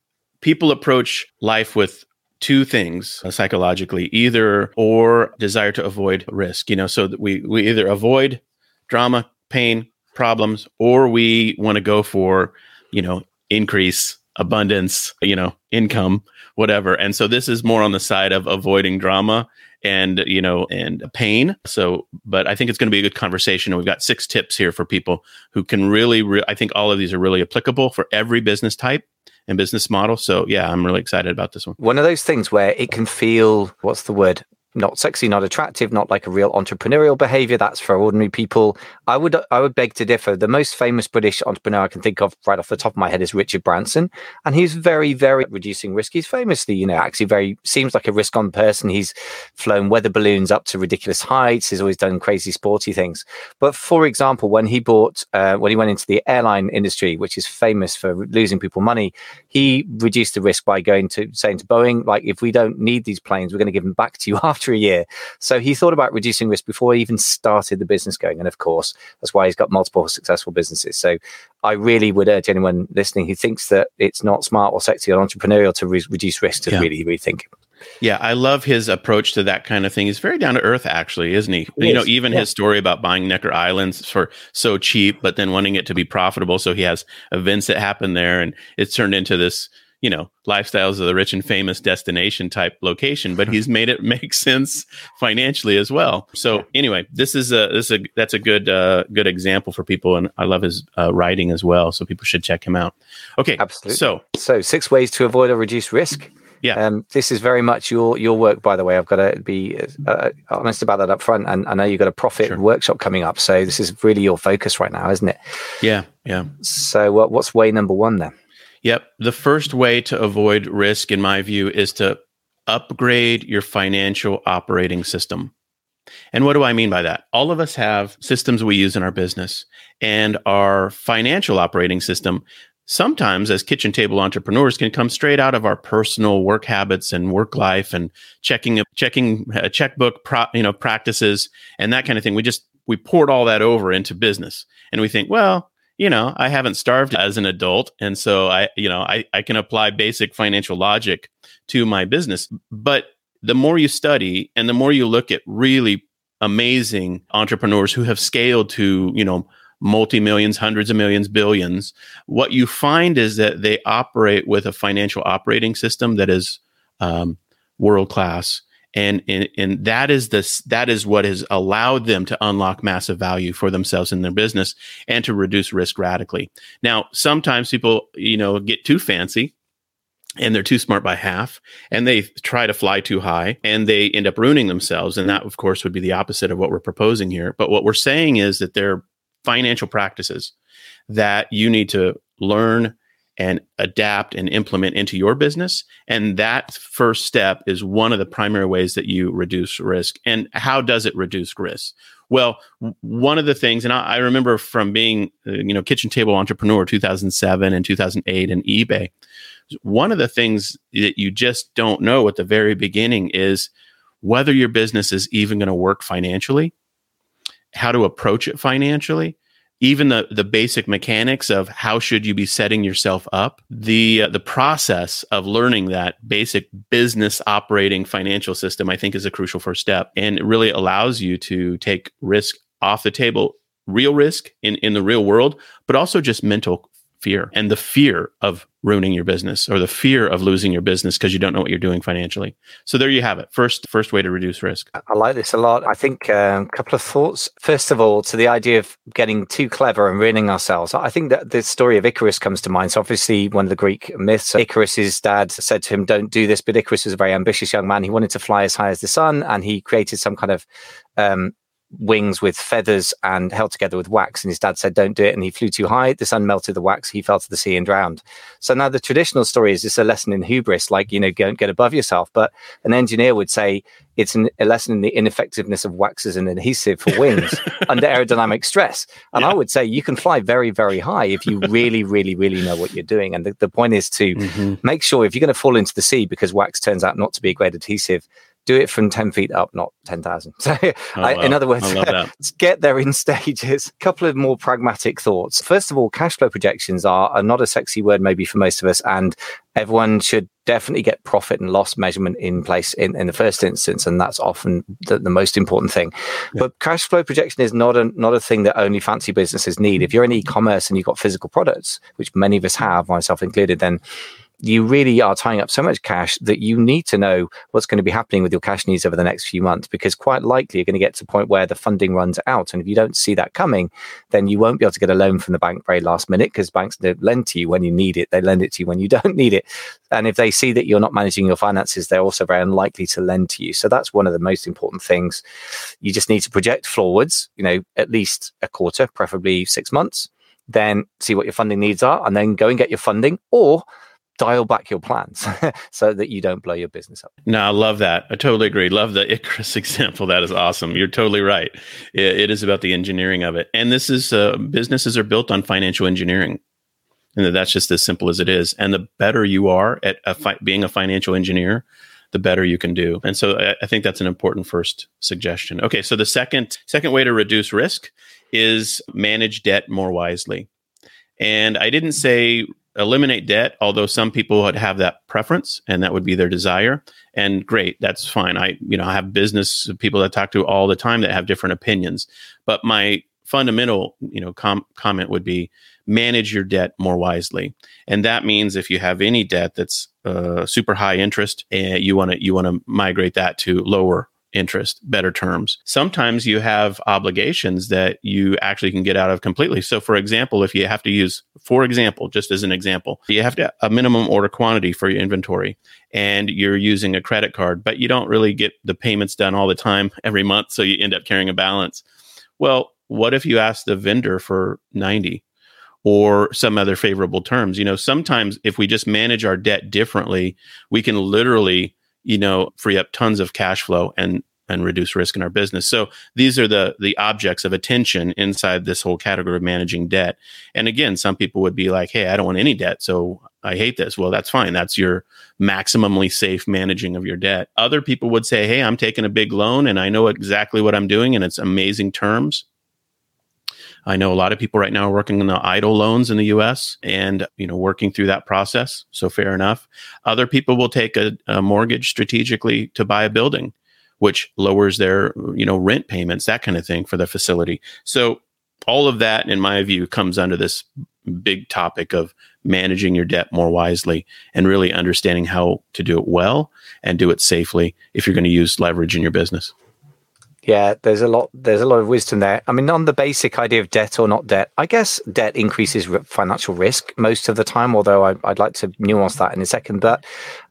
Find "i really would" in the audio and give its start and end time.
71.64-72.30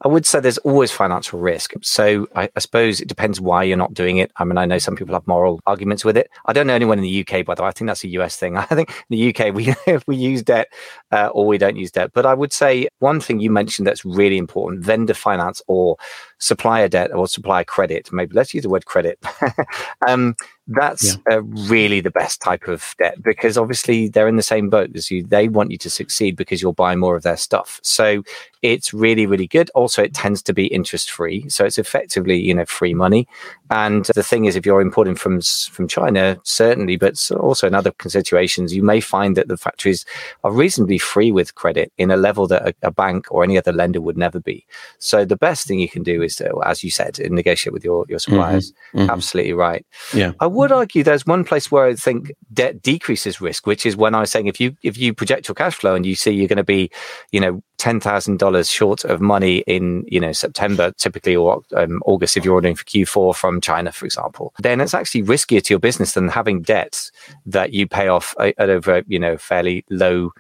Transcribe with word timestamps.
I 0.03 0.09
would 0.09 0.27
say 0.27 0.39
there's 0.39 0.59
always 0.59 0.93
financial 0.93 1.41
risk. 1.41 1.73
So 1.83 2.29
I, 2.37 2.49
I, 2.55 2.61
suppose 2.61 3.01
it 3.01 3.09
depends 3.09 3.41
why 3.41 3.65
you're 3.65 3.77
not 3.77 3.93
doing 3.93 4.19
it. 4.19 4.31
I 4.37 4.45
mean, 4.45 4.59
I 4.59 4.65
know 4.65 4.79
some 4.79 4.95
people 4.95 5.15
have 5.15 5.27
moral 5.27 5.59
arguments 5.67 6.05
with 6.05 6.17
it. 6.17 6.31
I 6.47 6.53
don't 6.53 6.69
know 6.69 6.75
anyone 6.75 6.99
in 6.99 7.03
the 7.03 7.27
UK, 7.27 7.45
by 7.45 7.57
the 7.57 7.63
way. 7.63 7.69
I 7.69 7.73
think 7.73 7.89
that's 7.89 8.05
a 8.05 8.09
US 8.11 8.37
thing. 8.37 8.57
I 8.57 8.67
think 8.67 8.91
in 8.91 9.19
the 9.19 9.35
UK 9.35 9.53
we 9.53 9.75
we 10.07 10.15
use 10.15 10.45
debt 10.45 10.69
uh, 11.11 11.31
or 11.33 11.49
we 11.49 11.59
don't 11.59 11.77
use 11.77 11.91
debt. 11.91 12.13
But 12.15 12.27
I 12.27 12.35
would 12.35 12.53
say 12.53 12.87
one 13.01 13.19
thing 13.19 13.41
you 13.41 13.51
mentioned 13.51 13.89
that's 13.89 14.05
really 14.05 14.39
important: 14.39 14.85
vendor 14.85 15.15
finance 15.15 15.61
or 15.67 15.97
supplier 16.41 16.89
debt 16.89 17.13
or 17.15 17.29
supplier 17.29 17.65
credit. 17.65 18.13
Maybe 18.13 18.35
let's 18.35 18.53
use 18.53 18.65
the 18.65 18.69
word 18.69 18.87
credit. 18.87 19.23
um, 20.09 20.35
that's 20.71 21.17
yeah. 21.17 21.37
uh, 21.37 21.43
really 21.43 22.01
the 22.01 22.11
best 22.13 22.41
type 22.41 22.69
of 22.69 22.95
debt 22.99 23.21
because 23.23 23.59
obviously 23.59 24.09
they're 24.09 24.29
in 24.29 24.37
the 24.37 24.43
same 24.43 24.71
boat 24.71 24.91
as 24.95 25.11
you. 25.11 25.25
They 25.25 25.49
want 25.49 25.73
you 25.73 25.79
to 25.79 25.91
succeed 25.91 26.37
because 26.37 26.63
you'll 26.63 26.73
buy 26.73 26.95
more 26.95 27.17
of 27.17 27.25
their 27.25 27.37
stuff. 27.37 27.81
So 27.83 28.23
it's 28.63 28.93
really, 28.93 29.27
really 29.27 29.47
good. 29.47 29.71
Also, 29.75 30.03
it 30.03 30.15
tends 30.15 30.43
to 30.43 30.53
be 30.53 30.67
interest 30.67 31.11
free, 31.11 31.49
so 31.49 31.65
it's 31.65 31.79
effectively 31.79 32.39
you 32.39 32.55
know 32.55 32.67
free 32.67 32.95
money. 32.95 33.27
And 33.71 34.05
the 34.15 34.23
thing 34.23 34.45
is, 34.45 34.55
if 34.55 34.67
you're 34.67 34.81
importing 34.81 35.15
from 35.15 35.41
from 35.41 35.89
China, 35.89 36.39
certainly, 36.45 36.97
but 36.97 37.19
also 37.33 37.67
in 37.67 37.75
other 37.75 37.93
situations, 38.07 38.75
you 38.75 38.83
may 38.83 39.01
find 39.01 39.37
that 39.37 39.49
the 39.49 39.57
factories 39.57 40.05
are 40.45 40.53
reasonably 40.53 40.99
free 40.99 41.33
with 41.33 41.55
credit 41.55 41.93
in 41.97 42.11
a 42.11 42.17
level 42.17 42.47
that 42.49 42.69
a, 42.69 42.75
a 42.83 42.91
bank 42.91 43.27
or 43.31 43.43
any 43.43 43.57
other 43.57 43.73
lender 43.73 44.01
would 44.01 44.19
never 44.19 44.39
be. 44.39 44.67
So 44.99 45.25
the 45.25 45.37
best 45.37 45.67
thing 45.67 45.81
you 45.81 45.89
can 45.89 46.03
do 46.03 46.23
is 46.23 46.37
to, 46.37 46.61
as 46.65 46.85
you 46.85 46.91
said, 46.91 47.19
negotiate 47.19 47.73
with 47.73 47.85
your 47.85 48.05
your 48.09 48.19
suppliers. 48.19 48.73
Mm-hmm. 48.73 48.99
Mm-hmm. 48.99 49.11
Absolutely 49.11 49.53
right. 49.55 49.87
Yeah. 50.13 50.33
I 50.41 50.47
would 50.47 50.60
argue 50.73 51.03
there's 51.03 51.27
one 51.27 51.45
place 51.45 51.71
where 51.71 51.87
I 51.87 51.95
think 51.95 52.33
debt 52.53 52.83
decreases 52.83 53.41
risk, 53.41 53.67
which 53.67 53.85
is 53.87 53.97
when 53.97 54.15
I 54.15 54.21
was 54.21 54.31
saying 54.31 54.47
if 54.47 54.61
you 54.61 54.77
if 54.83 54.99
you 54.99 55.15
project 55.15 55.49
your 55.49 55.55
cash 55.55 55.75
flow 55.77 55.95
and 55.95 56.07
you 56.07 56.15
see 56.15 56.31
you're 56.31 56.49
going 56.49 56.57
to 56.57 56.65
be, 56.65 56.91
you 57.33 57.41
know, 57.41 57.63
ten 57.79 58.01
thousand 58.01 58.39
dollars 58.39 58.69
short 58.69 59.05
of 59.05 59.21
money 59.21 59.59
in 59.67 60.05
you 60.09 60.21
know 60.21 60.33
September, 60.33 60.93
typically 60.93 61.35
or 61.35 61.63
um, 61.75 62.03
August 62.05 62.37
if 62.37 62.45
you're 62.45 62.55
ordering 62.55 62.75
for 62.75 62.85
Q4 62.85 63.35
from 63.35 63.61
China, 63.61 63.93
for 63.93 64.05
example, 64.05 64.53
then 64.59 64.81
it's 64.81 64.95
actually 64.95 65.23
riskier 65.23 65.63
to 65.63 65.73
your 65.75 65.81
business 65.81 66.15
than 66.15 66.29
having 66.29 66.63
debts 66.63 67.11
that 67.47 67.73
you 67.73 67.87
pay 67.89 68.09
off 68.09 68.35
at 68.39 68.71
over 68.71 69.03
you 69.07 69.19
know 69.19 69.37
fairly 69.37 69.85
low 69.91 70.33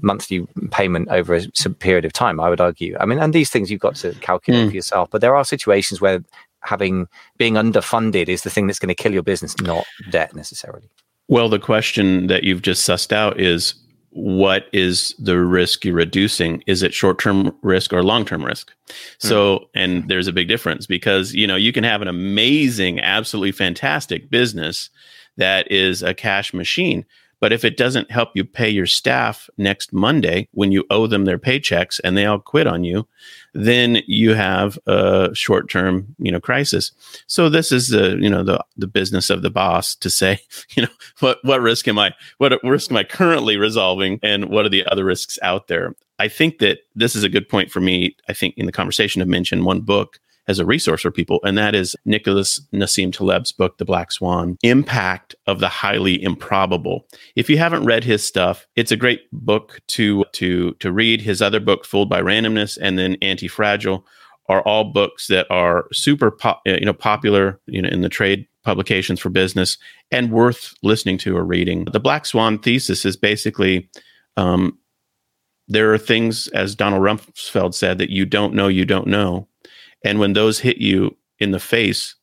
monthly 0.00 0.46
payment 0.70 1.08
over 1.10 1.34
a 1.34 1.70
period 1.70 2.04
of 2.04 2.12
time. 2.12 2.40
I 2.40 2.48
would 2.48 2.60
argue. 2.60 2.96
I 3.00 3.06
mean, 3.06 3.18
and 3.18 3.32
these 3.32 3.50
things 3.50 3.70
you've 3.70 3.80
got 3.80 3.96
to 3.96 4.14
calculate 4.14 4.66
mm. 4.66 4.70
for 4.70 4.74
yourself, 4.76 5.10
but 5.10 5.20
there 5.20 5.36
are 5.36 5.44
situations 5.44 6.00
where 6.00 6.22
having 6.62 7.06
being 7.36 7.54
underfunded 7.54 8.28
is 8.28 8.42
the 8.42 8.50
thing 8.50 8.66
that's 8.66 8.78
going 8.78 8.88
to 8.88 8.94
kill 8.94 9.12
your 9.12 9.22
business, 9.22 9.58
not 9.60 9.84
debt 10.10 10.34
necessarily. 10.34 10.90
Well, 11.28 11.48
the 11.48 11.58
question 11.58 12.26
that 12.28 12.44
you've 12.44 12.62
just 12.62 12.88
sussed 12.88 13.12
out 13.12 13.38
is 13.38 13.74
what 14.10 14.66
is 14.72 15.14
the 15.18 15.38
risk 15.38 15.84
you're 15.84 15.94
reducing? 15.94 16.62
Is 16.66 16.82
it 16.82 16.94
short 16.94 17.18
term 17.18 17.54
risk 17.62 17.92
or 17.92 18.02
long 18.02 18.24
term 18.24 18.44
risk? 18.44 18.72
Mm. 18.88 18.94
So, 19.18 19.68
and 19.74 20.08
there's 20.08 20.26
a 20.26 20.32
big 20.32 20.48
difference 20.48 20.86
because, 20.86 21.34
you 21.34 21.46
know, 21.46 21.56
you 21.56 21.72
can 21.72 21.84
have 21.84 22.02
an 22.02 22.08
amazing, 22.08 23.00
absolutely 23.00 23.52
fantastic 23.52 24.30
business 24.30 24.90
that 25.36 25.70
is 25.70 26.02
a 26.02 26.14
cash 26.14 26.52
machine, 26.52 27.04
but 27.40 27.52
if 27.52 27.64
it 27.64 27.76
doesn't 27.76 28.10
help 28.10 28.30
you 28.34 28.44
pay 28.44 28.68
your 28.68 28.86
staff 28.86 29.48
next 29.56 29.92
Monday 29.92 30.48
when 30.52 30.72
you 30.72 30.84
owe 30.90 31.06
them 31.06 31.24
their 31.24 31.38
paychecks 31.38 32.00
and 32.02 32.16
they 32.16 32.26
all 32.26 32.38
quit 32.38 32.66
on 32.66 32.84
you, 32.84 33.06
then 33.54 34.02
you 34.06 34.34
have 34.34 34.78
a 34.86 35.30
short-term, 35.34 36.14
you 36.18 36.32
know, 36.32 36.40
crisis. 36.40 36.92
So 37.26 37.48
this 37.48 37.72
is 37.72 37.88
the, 37.88 38.18
you 38.20 38.30
know, 38.30 38.42
the 38.42 38.64
the 38.76 38.86
business 38.86 39.30
of 39.30 39.42
the 39.42 39.50
boss 39.50 39.94
to 39.96 40.10
say, 40.10 40.40
you 40.76 40.82
know, 40.82 40.88
what 41.20 41.38
what 41.42 41.60
risk 41.60 41.88
am 41.88 41.98
I 41.98 42.14
what 42.38 42.52
risk 42.62 42.90
am 42.90 42.96
I 42.96 43.04
currently 43.04 43.56
resolving 43.56 44.18
and 44.22 44.46
what 44.46 44.64
are 44.64 44.70
the 44.70 44.84
other 44.86 45.04
risks 45.04 45.38
out 45.42 45.68
there? 45.68 45.94
I 46.18 46.28
think 46.28 46.58
that 46.58 46.80
this 46.96 47.14
is 47.14 47.22
a 47.22 47.28
good 47.28 47.48
point 47.48 47.70
for 47.70 47.80
me. 47.80 48.16
I 48.28 48.32
think 48.32 48.54
in 48.56 48.66
the 48.66 48.72
conversation 48.72 49.20
to 49.20 49.26
mention 49.26 49.64
one 49.64 49.80
book 49.82 50.18
as 50.48 50.58
a 50.58 50.66
resource 50.66 51.02
for 51.02 51.10
people. 51.10 51.40
And 51.44 51.56
that 51.58 51.74
is 51.74 51.94
Nicholas 52.04 52.60
Nassim 52.72 53.12
Taleb's 53.12 53.52
book, 53.52 53.78
The 53.78 53.84
Black 53.84 54.10
Swan 54.10 54.56
Impact 54.62 55.34
of 55.46 55.60
the 55.60 55.68
Highly 55.68 56.22
Improbable. 56.22 57.06
If 57.36 57.48
you 57.48 57.58
haven't 57.58 57.84
read 57.84 58.02
his 58.02 58.24
stuff, 58.24 58.66
it's 58.74 58.90
a 58.90 58.96
great 58.96 59.30
book 59.30 59.80
to, 59.88 60.24
to, 60.32 60.72
to 60.74 60.90
read. 60.90 61.20
His 61.20 61.42
other 61.42 61.60
book, 61.60 61.84
Fooled 61.84 62.08
by 62.08 62.20
Randomness, 62.20 62.78
and 62.80 62.98
then 62.98 63.16
Anti 63.22 63.48
Fragile 63.48 64.04
are 64.48 64.62
all 64.62 64.84
books 64.84 65.26
that 65.26 65.46
are 65.50 65.86
super 65.92 66.34
you 66.64 66.86
know 66.86 66.94
popular 66.94 67.60
you 67.66 67.82
know 67.82 67.88
in 67.90 68.00
the 68.00 68.08
trade 68.08 68.46
publications 68.64 69.20
for 69.20 69.28
business 69.28 69.76
and 70.10 70.32
worth 70.32 70.74
listening 70.82 71.18
to 71.18 71.36
or 71.36 71.44
reading. 71.44 71.84
The 71.86 72.00
Black 72.00 72.26
Swan 72.26 72.58
thesis 72.58 73.04
is 73.04 73.16
basically 73.16 73.88
um, 74.36 74.78
there 75.68 75.92
are 75.92 75.98
things, 75.98 76.48
as 76.48 76.74
Donald 76.74 77.02
Rumsfeld 77.02 77.74
said, 77.74 77.98
that 77.98 78.10
you 78.10 78.24
don't 78.24 78.54
know 78.54 78.68
you 78.68 78.84
don't 78.84 79.06
know, 79.06 79.47
and 80.04 80.18
when 80.18 80.32
those 80.32 80.60
hit 80.60 80.78
you 80.78 81.16
in 81.38 81.50
the 81.50 81.60
face 81.60 82.14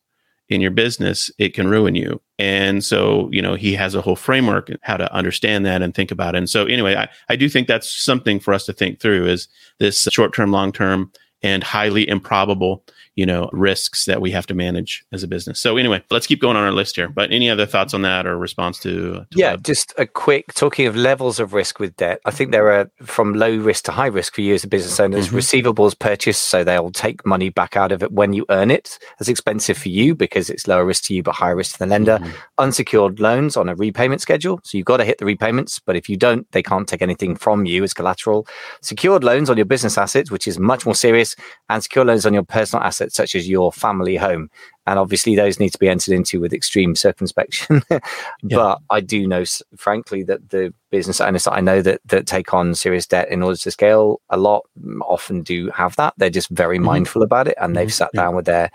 in 0.49 0.61
your 0.61 0.71
business, 0.71 1.31
it 1.39 1.53
can 1.53 1.67
ruin 1.67 1.95
you. 1.95 2.21
And 2.37 2.83
so, 2.83 3.29
you 3.31 3.41
know, 3.41 3.55
he 3.55 3.73
has 3.73 3.95
a 3.95 4.01
whole 4.01 4.15
framework 4.15 4.69
how 4.81 4.97
to 4.97 5.11
understand 5.13 5.65
that 5.65 5.81
and 5.81 5.93
think 5.93 6.11
about 6.11 6.35
it. 6.35 6.39
And 6.39 6.49
so 6.49 6.65
anyway, 6.65 6.95
I, 6.95 7.09
I 7.29 7.35
do 7.35 7.49
think 7.49 7.67
that's 7.67 7.91
something 7.91 8.39
for 8.39 8.53
us 8.53 8.65
to 8.65 8.73
think 8.73 8.99
through 8.99 9.25
is 9.25 9.47
this 9.79 10.07
short 10.11 10.33
term, 10.33 10.51
long 10.51 10.71
term, 10.71 11.11
and 11.41 11.63
highly 11.63 12.07
improbable 12.07 12.83
you 13.15 13.25
know 13.25 13.49
risks 13.51 14.05
that 14.05 14.21
we 14.21 14.31
have 14.31 14.45
to 14.47 14.53
manage 14.53 15.05
as 15.11 15.23
a 15.23 15.27
business 15.27 15.59
so 15.59 15.77
anyway 15.77 16.01
let's 16.11 16.27
keep 16.27 16.41
going 16.41 16.55
on 16.55 16.63
our 16.63 16.71
list 16.71 16.95
here 16.95 17.09
but 17.09 17.31
any 17.31 17.49
other 17.49 17.65
thoughts 17.65 17.93
on 17.93 18.01
that 18.01 18.25
or 18.25 18.37
response 18.37 18.79
to, 18.79 19.25
to 19.31 19.37
yeah 19.37 19.51
Web? 19.51 19.63
just 19.63 19.93
a 19.97 20.05
quick 20.05 20.53
talking 20.53 20.87
of 20.87 20.95
levels 20.95 21.39
of 21.39 21.53
risk 21.53 21.79
with 21.79 21.95
debt 21.95 22.19
i 22.25 22.31
think 22.31 22.51
there 22.51 22.71
are 22.71 22.89
from 23.03 23.33
low 23.33 23.55
risk 23.57 23.85
to 23.85 23.91
high 23.91 24.07
risk 24.07 24.35
for 24.35 24.41
you 24.41 24.53
as 24.53 24.63
a 24.63 24.67
business 24.67 24.99
owner 24.99 25.19
mm-hmm. 25.19 25.35
receivables 25.35 25.97
purchase 25.97 26.37
so 26.37 26.63
they'll 26.63 26.91
take 26.91 27.25
money 27.25 27.49
back 27.49 27.75
out 27.75 27.91
of 27.91 28.03
it 28.03 28.11
when 28.11 28.33
you 28.33 28.45
earn 28.49 28.71
it 28.71 28.99
that's 29.19 29.29
expensive 29.29 29.77
for 29.77 29.89
you 29.89 30.15
because 30.15 30.49
it's 30.49 30.67
lower 30.67 30.85
risk 30.85 31.03
to 31.05 31.13
you 31.13 31.23
but 31.23 31.35
higher 31.35 31.55
risk 31.55 31.73
to 31.73 31.79
the 31.79 31.85
lender 31.85 32.17
mm-hmm. 32.17 32.31
unsecured 32.57 33.19
loans 33.19 33.55
on 33.57 33.69
a 33.69 33.75
repayment 33.75 34.21
schedule 34.21 34.59
so 34.63 34.77
you've 34.77 34.85
got 34.85 34.97
to 34.97 35.05
hit 35.05 35.17
the 35.17 35.25
repayments 35.25 35.79
but 35.79 35.95
if 35.95 36.09
you 36.09 36.17
don't 36.17 36.49
they 36.51 36.63
can't 36.63 36.87
take 36.87 37.01
anything 37.01 37.35
from 37.35 37.65
you 37.65 37.83
as 37.83 37.93
collateral 37.93 38.47
secured 38.81 39.23
loans 39.23 39.49
on 39.49 39.57
your 39.57 39.65
business 39.65 39.97
assets 39.97 40.29
which 40.29 40.47
is 40.47 40.59
much 40.59 40.85
more 40.85 40.95
serious 40.95 41.35
and 41.69 41.81
secure 41.83 42.05
loans 42.05 42.25
on 42.25 42.33
your 42.33 42.43
personal 42.43 42.83
assets, 42.83 43.04
such 43.11 43.35
as 43.35 43.49
your 43.49 43.71
family 43.71 44.15
home. 44.15 44.49
And 44.87 44.99
obviously, 44.99 45.35
those 45.35 45.59
need 45.59 45.71
to 45.71 45.79
be 45.79 45.89
entered 45.89 46.13
into 46.13 46.39
with 46.39 46.53
extreme 46.53 46.95
circumspection. 46.95 47.81
yeah. 47.89 47.99
But 48.43 48.79
I 48.89 49.01
do 49.01 49.27
know, 49.27 49.43
frankly, 49.77 50.23
that 50.23 50.49
the 50.49 50.73
business 50.91 51.19
owners 51.19 51.45
that 51.45 51.53
I 51.53 51.61
know 51.61 51.81
that 51.81 52.01
that 52.05 52.27
take 52.27 52.53
on 52.53 52.75
serious 52.75 53.07
debt 53.07 53.29
in 53.29 53.41
order 53.41 53.57
to 53.57 53.71
scale 53.71 54.21
a 54.29 54.37
lot 54.37 54.63
often 55.01 55.41
do 55.41 55.71
have 55.71 55.95
that. 55.95 56.13
They're 56.17 56.29
just 56.29 56.49
very 56.49 56.77
mm-hmm. 56.77 56.85
mindful 56.85 57.23
about 57.23 57.47
it, 57.47 57.55
and 57.59 57.75
they've 57.75 57.87
mm-hmm. 57.87 57.93
sat 57.93 58.11
down 58.13 58.35
with 58.35 58.45
their 58.45 58.69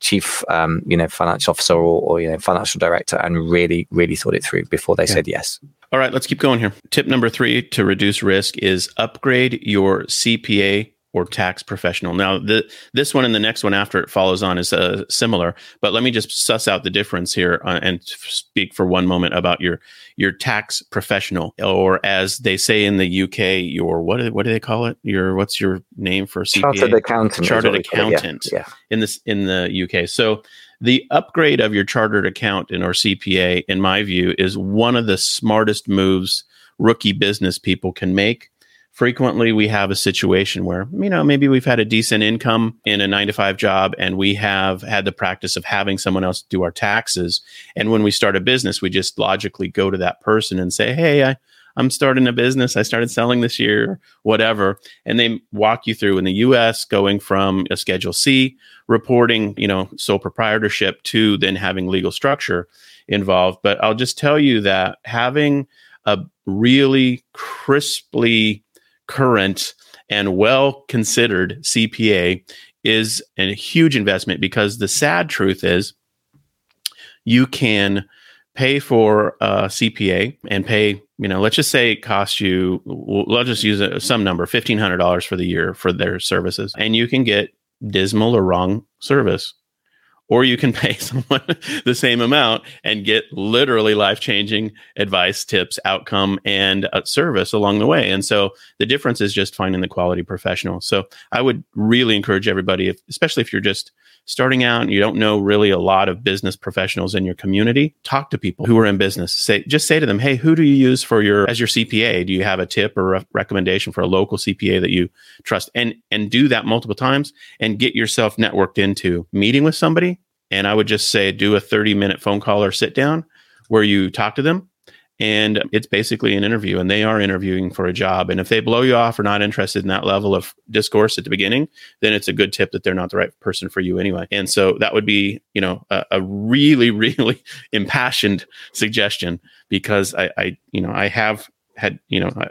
chief, 0.00 0.42
um, 0.48 0.82
you 0.86 0.96
know, 0.96 1.08
financial 1.08 1.52
officer 1.52 1.74
or, 1.74 2.00
or, 2.02 2.20
you 2.20 2.30
know, 2.30 2.38
financial 2.38 2.78
director 2.78 3.16
and 3.16 3.50
really, 3.50 3.86
really 3.90 4.16
thought 4.16 4.34
it 4.34 4.42
through 4.42 4.64
before 4.66 4.96
they 4.96 5.04
yeah. 5.04 5.14
said 5.14 5.28
yes. 5.28 5.60
All 5.92 5.98
right, 5.98 6.12
let's 6.12 6.26
keep 6.26 6.38
going 6.38 6.58
here. 6.58 6.72
Tip 6.90 7.06
number 7.06 7.28
three 7.28 7.62
to 7.70 7.84
reduce 7.84 8.22
risk 8.22 8.56
is 8.58 8.88
upgrade 8.96 9.60
your 9.62 10.04
CPA 10.04 10.92
or 11.12 11.24
tax 11.24 11.62
professional. 11.62 12.14
Now, 12.14 12.38
the, 12.38 12.70
this 12.92 13.12
one 13.12 13.24
and 13.24 13.34
the 13.34 13.40
next 13.40 13.64
one 13.64 13.74
after 13.74 13.98
it 13.98 14.08
follows 14.08 14.42
on 14.42 14.58
is 14.58 14.72
uh, 14.72 15.04
similar, 15.08 15.54
but 15.80 15.92
let 15.92 16.02
me 16.02 16.10
just 16.10 16.30
suss 16.30 16.68
out 16.68 16.84
the 16.84 16.90
difference 16.90 17.34
here 17.34 17.60
uh, 17.64 17.80
and 17.82 18.00
speak 18.04 18.74
for 18.74 18.86
one 18.86 19.06
moment 19.06 19.34
about 19.34 19.60
your 19.60 19.80
your 20.16 20.32
tax 20.32 20.82
professional, 20.82 21.54
or 21.62 21.98
as 22.04 22.38
they 22.38 22.56
say 22.56 22.84
in 22.84 22.98
the 22.98 23.22
UK, 23.22 23.62
your 23.62 24.02
what 24.02 24.18
do, 24.18 24.32
what 24.32 24.44
do 24.44 24.52
they 24.52 24.60
call 24.60 24.86
it? 24.86 24.96
Your 25.02 25.34
what's 25.34 25.60
your 25.60 25.80
name 25.96 26.26
for 26.26 26.44
CPA? 26.44 26.60
Chartered 26.60 26.94
accountant. 26.94 27.46
Chartered 27.46 27.74
accountant. 27.74 28.46
Yeah, 28.52 28.58
yeah. 28.58 28.74
In 28.90 29.00
this 29.00 29.20
in 29.26 29.46
the 29.46 29.88
UK, 29.88 30.08
so 30.08 30.42
the 30.80 31.04
upgrade 31.10 31.60
of 31.60 31.74
your 31.74 31.84
chartered 31.84 32.26
accountant 32.26 32.82
or 32.82 32.90
CPA, 32.90 33.64
in 33.68 33.80
my 33.80 34.02
view, 34.02 34.34
is 34.38 34.56
one 34.56 34.96
of 34.96 35.06
the 35.06 35.18
smartest 35.18 35.88
moves 35.88 36.44
rookie 36.78 37.12
business 37.12 37.58
people 37.58 37.92
can 37.92 38.14
make 38.14 38.49
frequently 39.00 39.50
we 39.50 39.66
have 39.66 39.90
a 39.90 39.96
situation 39.96 40.66
where 40.66 40.86
you 40.92 41.08
know 41.08 41.24
maybe 41.24 41.48
we've 41.48 41.64
had 41.64 41.80
a 41.80 41.86
decent 41.86 42.22
income 42.22 42.78
in 42.84 43.00
a 43.00 43.08
9 43.08 43.28
to 43.28 43.32
5 43.32 43.56
job 43.56 43.94
and 43.96 44.18
we 44.18 44.34
have 44.34 44.82
had 44.82 45.06
the 45.06 45.10
practice 45.10 45.56
of 45.56 45.64
having 45.64 45.96
someone 45.96 46.22
else 46.22 46.42
do 46.42 46.62
our 46.62 46.70
taxes 46.70 47.40
and 47.74 47.90
when 47.90 48.02
we 48.02 48.10
start 48.10 48.36
a 48.36 48.40
business 48.40 48.82
we 48.82 48.90
just 48.90 49.18
logically 49.18 49.68
go 49.68 49.90
to 49.90 49.96
that 49.96 50.20
person 50.20 50.58
and 50.58 50.74
say 50.74 50.92
hey 50.92 51.24
I 51.24 51.38
I'm 51.76 51.88
starting 51.88 52.26
a 52.26 52.32
business. 52.32 52.76
I 52.76 52.82
started 52.82 53.12
selling 53.12 53.42
this 53.42 53.60
year, 53.60 54.00
whatever. 54.24 54.76
And 55.06 55.20
they 55.20 55.40
walk 55.52 55.86
you 55.86 55.94
through 55.94 56.18
in 56.18 56.24
the 56.24 56.32
US 56.46 56.84
going 56.84 57.20
from 57.20 57.64
a 57.70 57.76
Schedule 57.76 58.12
C 58.12 58.56
reporting, 58.88 59.54
you 59.56 59.68
know, 59.68 59.88
sole 59.96 60.18
proprietorship 60.18 61.00
to 61.04 61.38
then 61.38 61.54
having 61.54 61.86
legal 61.86 62.10
structure 62.10 62.66
involved. 63.06 63.60
But 63.62 63.82
I'll 63.82 63.94
just 63.94 64.18
tell 64.18 64.38
you 64.38 64.60
that 64.62 64.98
having 65.04 65.68
a 66.06 66.18
really 66.44 67.22
crisply 67.34 68.64
current 69.10 69.74
and 70.08 70.36
well 70.36 70.84
considered 70.88 71.58
CPA 71.62 72.42
is 72.84 73.22
a 73.36 73.52
huge 73.52 73.96
investment 73.96 74.40
because 74.40 74.78
the 74.78 74.86
sad 74.86 75.28
truth 75.28 75.64
is 75.64 75.94
you 77.24 77.46
can 77.46 78.08
pay 78.54 78.78
for 78.78 79.36
a 79.40 79.64
CPA 79.64 80.38
and 80.48 80.64
pay, 80.64 81.02
you 81.18 81.28
know, 81.28 81.40
let's 81.40 81.56
just 81.56 81.72
say 81.72 81.90
it 81.90 82.02
costs 82.02 82.40
you, 82.40 82.80
let's 82.86 83.48
just 83.48 83.64
use 83.64 83.80
a, 83.80 83.98
some 83.98 84.22
number, 84.22 84.46
$1,500 84.46 85.26
for 85.26 85.36
the 85.36 85.44
year 85.44 85.74
for 85.74 85.92
their 85.92 86.20
services. 86.20 86.72
And 86.78 86.94
you 86.94 87.08
can 87.08 87.24
get 87.24 87.50
dismal 87.88 88.36
or 88.36 88.44
wrong 88.44 88.86
service 89.00 89.54
or 90.30 90.44
you 90.44 90.56
can 90.56 90.72
pay 90.80 90.94
someone 90.94 91.42
the 91.84 91.94
same 91.94 92.22
amount 92.22 92.62
and 92.82 93.04
get 93.04 93.24
literally 93.32 93.94
life 93.94 94.20
changing 94.20 94.72
advice, 94.96 95.44
tips, 95.44 95.78
outcome, 95.84 96.40
and 96.46 96.88
uh, 96.94 97.04
service 97.04 97.52
along 97.52 97.80
the 97.80 97.86
way. 97.86 98.10
And 98.10 98.24
so 98.24 98.50
the 98.78 98.86
difference 98.86 99.20
is 99.20 99.34
just 99.34 99.54
finding 99.54 99.82
the 99.82 99.88
quality 99.88 100.22
professional. 100.22 100.80
So 100.80 101.04
I 101.32 101.42
would 101.42 101.62
really 101.74 102.16
encourage 102.16 102.48
everybody, 102.48 102.88
if, 102.88 103.00
especially 103.08 103.42
if 103.42 103.52
you're 103.52 103.60
just 103.60 103.90
starting 104.30 104.62
out 104.62 104.82
and 104.82 104.92
you 104.92 105.00
don't 105.00 105.16
know 105.16 105.38
really 105.38 105.70
a 105.70 105.78
lot 105.78 106.08
of 106.08 106.22
business 106.22 106.54
professionals 106.54 107.16
in 107.16 107.24
your 107.24 107.34
community, 107.34 107.96
talk 108.04 108.30
to 108.30 108.38
people 108.38 108.64
who 108.64 108.78
are 108.78 108.86
in 108.86 108.96
business. 108.96 109.32
Say 109.32 109.64
just 109.64 109.88
say 109.88 109.98
to 109.98 110.06
them, 110.06 110.20
"Hey, 110.20 110.36
who 110.36 110.54
do 110.54 110.62
you 110.62 110.74
use 110.74 111.02
for 111.02 111.20
your 111.20 111.50
as 111.50 111.58
your 111.58 111.66
CPA? 111.66 112.24
Do 112.24 112.32
you 112.32 112.44
have 112.44 112.60
a 112.60 112.66
tip 112.66 112.96
or 112.96 113.16
a 113.16 113.26
recommendation 113.32 113.92
for 113.92 114.02
a 114.02 114.06
local 114.06 114.38
CPA 114.38 114.80
that 114.80 114.90
you 114.90 115.08
trust?" 115.42 115.68
And 115.74 115.96
and 116.12 116.30
do 116.30 116.46
that 116.48 116.64
multiple 116.64 116.94
times 116.94 117.32
and 117.58 117.78
get 117.78 117.96
yourself 117.96 118.36
networked 118.36 118.78
into 118.78 119.26
meeting 119.32 119.64
with 119.64 119.74
somebody. 119.74 120.19
And 120.50 120.66
I 120.66 120.74
would 120.74 120.86
just 120.86 121.08
say 121.08 121.32
do 121.32 121.54
a 121.54 121.60
30 121.60 121.94
minute 121.94 122.20
phone 122.20 122.40
call 122.40 122.62
or 122.62 122.72
sit 122.72 122.94
down 122.94 123.24
where 123.68 123.82
you 123.82 124.10
talk 124.10 124.34
to 124.36 124.42
them. 124.42 124.68
And 125.20 125.62
it's 125.70 125.86
basically 125.86 126.34
an 126.34 126.44
interview 126.44 126.78
and 126.78 126.90
they 126.90 127.04
are 127.04 127.20
interviewing 127.20 127.70
for 127.70 127.84
a 127.84 127.92
job. 127.92 128.30
And 128.30 128.40
if 128.40 128.48
they 128.48 128.60
blow 128.60 128.80
you 128.80 128.96
off 128.96 129.18
or 129.18 129.22
not 129.22 129.42
interested 129.42 129.82
in 129.82 129.88
that 129.88 130.06
level 130.06 130.34
of 130.34 130.54
discourse 130.70 131.18
at 131.18 131.24
the 131.24 131.30
beginning 131.30 131.68
then 132.00 132.14
it's 132.14 132.26
a 132.26 132.32
good 132.32 132.54
tip 132.54 132.72
that 132.72 132.84
they're 132.84 132.94
not 132.94 133.10
the 133.10 133.18
right 133.18 133.38
person 133.40 133.68
for 133.68 133.80
you 133.80 133.98
anyway. 133.98 134.26
And 134.30 134.48
so 134.48 134.78
that 134.80 134.94
would 134.94 135.04
be 135.04 135.42
you 135.52 135.60
know 135.60 135.84
a, 135.90 136.04
a 136.10 136.22
really 136.22 136.90
really 137.06 137.42
impassioned 137.72 138.46
suggestion 138.72 139.40
because 139.68 140.14
I, 140.14 140.30
I 140.38 140.56
you 140.72 140.80
know 140.80 140.90
i 140.90 141.06
have 141.06 141.48
had 141.76 141.98
you 142.08 142.18
know 142.18 142.32
I, 142.36 142.48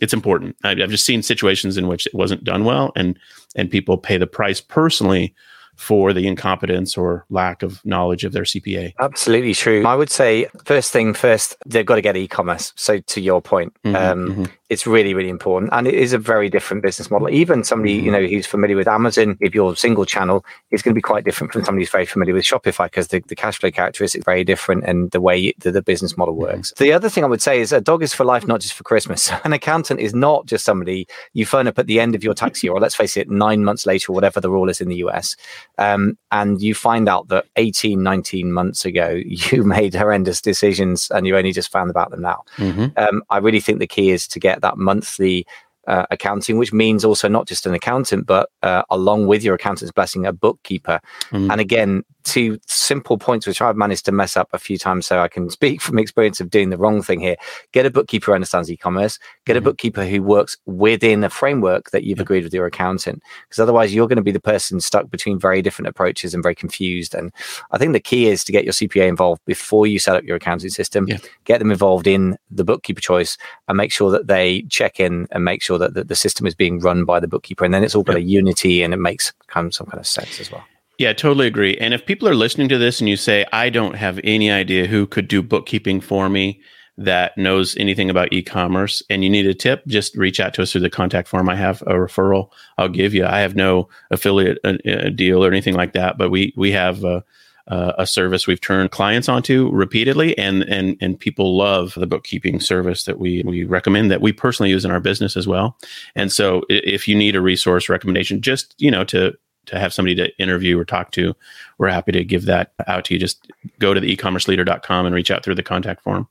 it's 0.00 0.12
important. 0.12 0.56
I've 0.64 0.90
just 0.90 1.06
seen 1.06 1.22
situations 1.22 1.76
in 1.76 1.86
which 1.86 2.06
it 2.06 2.14
wasn't 2.14 2.44
done 2.44 2.64
well 2.64 2.92
and 2.96 3.18
and 3.54 3.70
people 3.70 3.96
pay 3.96 4.16
the 4.16 4.26
price 4.26 4.60
personally 4.60 5.34
for 5.76 6.12
the 6.12 6.26
incompetence 6.26 6.96
or 6.96 7.24
lack 7.30 7.62
of 7.62 7.84
knowledge 7.84 8.24
of 8.24 8.32
their 8.32 8.44
CPA. 8.44 8.92
Absolutely 9.00 9.54
true. 9.54 9.84
I 9.86 9.94
would 9.94 10.10
say 10.10 10.46
first 10.64 10.92
thing 10.92 11.14
first, 11.14 11.56
they've 11.66 11.86
got 11.86 11.96
to 11.96 12.00
get 12.00 12.16
e-commerce. 12.16 12.72
So 12.76 12.98
to 12.98 13.20
your 13.20 13.42
point, 13.42 13.74
mm-hmm, 13.84 13.96
um, 13.96 14.28
mm-hmm. 14.28 14.44
it's 14.68 14.86
really, 14.86 15.14
really 15.14 15.28
important. 15.28 15.72
And 15.72 15.86
it 15.86 15.94
is 15.94 16.12
a 16.12 16.18
very 16.18 16.48
different 16.48 16.82
business 16.82 17.10
model. 17.10 17.28
Even 17.30 17.64
somebody, 17.64 17.96
mm-hmm. 17.96 18.06
you 18.06 18.12
know, 18.12 18.26
who's 18.26 18.46
familiar 18.46 18.76
with 18.76 18.88
Amazon, 18.88 19.36
if 19.40 19.54
you're 19.54 19.74
single 19.76 20.04
channel, 20.04 20.44
it's 20.70 20.82
going 20.82 20.94
to 20.94 20.98
be 20.98 21.02
quite 21.02 21.24
different 21.24 21.52
from 21.52 21.64
somebody 21.64 21.82
who's 21.82 21.90
very 21.90 22.06
familiar 22.06 22.34
with 22.34 22.44
Shopify 22.44 22.86
because 22.86 23.08
the, 23.08 23.20
the 23.28 23.36
cash 23.36 23.58
flow 23.58 23.70
characteristics 23.70 24.22
are 24.22 24.24
very 24.24 24.44
different 24.44 24.84
and 24.84 25.10
the 25.10 25.20
way 25.20 25.52
the, 25.58 25.72
the 25.72 25.82
business 25.82 26.16
model 26.16 26.34
mm-hmm. 26.34 26.54
works. 26.54 26.72
The 26.78 26.92
other 26.92 27.08
thing 27.08 27.24
I 27.24 27.28
would 27.28 27.42
say 27.42 27.60
is 27.60 27.72
a 27.72 27.80
dog 27.80 28.02
is 28.02 28.14
for 28.14 28.24
life, 28.24 28.46
not 28.46 28.60
just 28.60 28.74
for 28.74 28.84
Christmas. 28.84 29.30
An 29.44 29.52
accountant 29.52 30.00
is 30.00 30.14
not 30.14 30.46
just 30.46 30.64
somebody 30.64 31.06
you 31.32 31.46
phone 31.46 31.66
up 31.66 31.78
at 31.78 31.86
the 31.86 32.00
end 32.00 32.14
of 32.14 32.22
your 32.22 32.34
tax 32.34 32.62
year, 32.62 32.72
or 32.72 32.80
let's 32.80 32.94
face 32.94 33.16
it, 33.16 33.28
nine 33.28 33.64
months 33.64 33.86
later, 33.86 34.12
or 34.12 34.14
whatever 34.14 34.40
the 34.40 34.50
rule 34.50 34.68
is 34.68 34.80
in 34.80 34.88
the 34.88 34.96
US 34.96 35.36
um, 35.78 36.18
and 36.30 36.60
you 36.60 36.74
find 36.74 37.08
out 37.08 37.28
that 37.28 37.46
18, 37.56 38.02
19 38.02 38.52
months 38.52 38.84
ago, 38.84 39.20
you 39.26 39.64
made 39.64 39.94
horrendous 39.94 40.40
decisions 40.40 41.10
and 41.10 41.26
you 41.26 41.36
only 41.36 41.52
just 41.52 41.70
found 41.70 41.90
about 41.90 42.10
them 42.10 42.22
now. 42.22 42.44
Mm-hmm. 42.56 42.86
Um, 42.96 43.22
I 43.30 43.38
really 43.38 43.60
think 43.60 43.78
the 43.78 43.86
key 43.86 44.10
is 44.10 44.28
to 44.28 44.40
get 44.40 44.60
that 44.60 44.78
monthly 44.78 45.46
uh, 45.86 46.06
accounting, 46.10 46.58
which 46.58 46.72
means 46.72 47.04
also 47.04 47.28
not 47.28 47.46
just 47.46 47.66
an 47.66 47.74
accountant, 47.74 48.26
but 48.26 48.50
uh, 48.62 48.82
along 48.90 49.26
with 49.26 49.42
your 49.42 49.54
accountant's 49.54 49.92
blessing, 49.92 50.26
a 50.26 50.32
bookkeeper. 50.32 51.00
Mm. 51.30 51.52
And 51.52 51.60
again, 51.60 52.04
two 52.24 52.58
simple 52.66 53.18
points 53.18 53.46
which 53.46 53.60
I've 53.60 53.76
managed 53.76 54.04
to 54.06 54.12
mess 54.12 54.36
up 54.36 54.48
a 54.52 54.58
few 54.58 54.78
times, 54.78 55.06
so 55.06 55.20
I 55.20 55.28
can 55.28 55.50
speak 55.50 55.82
from 55.82 55.98
experience 55.98 56.40
of 56.40 56.50
doing 56.50 56.70
the 56.70 56.78
wrong 56.78 57.02
thing 57.02 57.20
here. 57.20 57.36
Get 57.72 57.86
a 57.86 57.90
bookkeeper 57.90 58.30
who 58.30 58.34
understands 58.34 58.70
e-commerce. 58.70 59.18
Get 59.44 59.52
mm. 59.52 59.56
a 59.56 59.60
mm-hmm. 59.60 59.64
bookkeeper 59.64 60.04
who 60.06 60.22
works 60.22 60.56
within 60.64 61.22
a 61.22 61.30
framework 61.30 61.90
that 61.90 62.04
you've 62.04 62.20
agreed 62.20 62.44
with 62.44 62.54
your 62.54 62.66
accountant, 62.66 63.22
because 63.48 63.60
otherwise 63.60 63.94
you're 63.94 64.08
going 64.08 64.16
to 64.16 64.22
be 64.22 64.32
the 64.32 64.40
person 64.40 64.80
stuck 64.80 65.10
between 65.10 65.38
very 65.38 65.60
different 65.60 65.88
approaches 65.88 66.32
and 66.32 66.42
very 66.42 66.54
confused. 66.54 67.14
And 67.14 67.32
I 67.72 67.78
think 67.78 67.92
the 67.92 68.00
key 68.00 68.28
is 68.28 68.42
to 68.44 68.52
get 68.52 68.64
your 68.64 68.72
CPA 68.72 69.06
involved 69.06 69.42
before 69.44 69.86
you 69.86 69.98
set 69.98 70.16
up 70.16 70.24
your 70.24 70.36
accounting 70.36 70.70
system. 70.70 71.06
Yeah. 71.08 71.18
Get 71.44 71.58
them 71.58 71.70
involved 71.70 72.06
in 72.06 72.38
the 72.50 72.64
bookkeeper 72.64 73.02
choice 73.02 73.36
and 73.68 73.76
make 73.76 73.92
sure 73.92 74.10
that 74.10 74.28
they 74.28 74.62
check 74.70 74.98
in 74.98 75.28
and 75.30 75.44
make 75.44 75.62
sure 75.62 75.74
sure 75.74 75.78
that 75.86 75.94
the, 75.94 76.04
the 76.04 76.16
system 76.16 76.46
is 76.46 76.54
being 76.54 76.80
run 76.80 77.04
by 77.04 77.20
the 77.20 77.28
bookkeeper, 77.28 77.64
and 77.64 77.74
then 77.74 77.84
it's 77.84 77.94
all 77.94 78.02
got 78.02 78.16
a 78.16 78.22
unity 78.22 78.82
and 78.82 78.94
it 78.94 78.98
makes 78.98 79.32
kind 79.48 79.66
of 79.66 79.74
some 79.74 79.86
kind 79.86 80.00
of 80.00 80.06
sense 80.06 80.40
as 80.40 80.50
well. 80.50 80.64
Yeah, 80.98 81.12
totally 81.12 81.46
agree. 81.46 81.76
And 81.78 81.92
if 81.92 82.06
people 82.06 82.28
are 82.28 82.34
listening 82.36 82.68
to 82.68 82.78
this 82.78 83.00
and 83.00 83.08
you 83.08 83.16
say, 83.16 83.44
I 83.52 83.68
don't 83.68 83.96
have 83.96 84.20
any 84.22 84.50
idea 84.50 84.86
who 84.86 85.06
could 85.06 85.26
do 85.26 85.42
bookkeeping 85.42 86.00
for 86.00 86.28
me 86.28 86.60
that 86.96 87.36
knows 87.36 87.76
anything 87.76 88.08
about 88.08 88.32
e-commerce 88.32 89.02
and 89.10 89.24
you 89.24 89.30
need 89.30 89.46
a 89.46 89.54
tip, 89.54 89.84
just 89.88 90.16
reach 90.16 90.38
out 90.38 90.54
to 90.54 90.62
us 90.62 90.70
through 90.70 90.82
the 90.82 90.90
contact 90.90 91.26
form. 91.26 91.48
I 91.48 91.56
have 91.56 91.82
a 91.82 91.94
referral 91.94 92.50
I'll 92.78 92.88
give 92.88 93.12
you. 93.12 93.26
I 93.26 93.40
have 93.40 93.56
no 93.56 93.88
affiliate 94.12 94.58
uh, 94.62 94.74
uh, 94.88 95.08
deal 95.08 95.44
or 95.44 95.48
anything 95.48 95.74
like 95.74 95.94
that, 95.94 96.16
but 96.16 96.30
we 96.30 96.54
we 96.56 96.70
have 96.70 97.02
a 97.02 98.06
service 98.06 98.46
we've 98.46 98.60
turned 98.60 98.92
clients 98.92 99.28
onto 99.28 99.70
repeatedly, 99.72 100.36
and 100.38 100.62
and 100.64 100.96
and 101.00 101.18
people 101.18 101.56
love 101.56 101.94
the 101.94 102.06
bookkeeping 102.06 102.60
service 102.60 103.04
that 103.04 103.18
we 103.18 103.42
we 103.44 103.64
recommend 103.64 104.10
that 104.12 104.20
we 104.20 104.32
personally 104.32 104.70
use 104.70 104.84
in 104.84 104.92
our 104.92 105.00
business 105.00 105.36
as 105.36 105.48
well. 105.48 105.76
And 106.14 106.30
so, 106.30 106.62
if 106.68 107.08
you 107.08 107.16
need 107.16 107.34
a 107.34 107.40
resource 107.40 107.88
recommendation, 107.88 108.40
just 108.40 108.74
you 108.78 108.90
know 108.90 109.02
to 109.04 109.34
to 109.66 109.78
have 109.78 109.92
somebody 109.92 110.14
to 110.16 110.36
interview 110.38 110.78
or 110.78 110.84
talk 110.84 111.10
to, 111.12 111.34
we're 111.78 111.88
happy 111.88 112.12
to 112.12 112.24
give 112.24 112.46
that 112.46 112.72
out 112.86 113.04
to 113.06 113.14
you. 113.14 113.20
Just 113.20 113.50
go 113.78 113.94
to 113.94 114.00
the 114.00 114.16
ecommerceleader.com 114.16 115.06
and 115.06 115.14
reach 115.14 115.30
out 115.30 115.44
through 115.44 115.56
the 115.56 115.62
contact 115.62 116.02
form. 116.02 116.28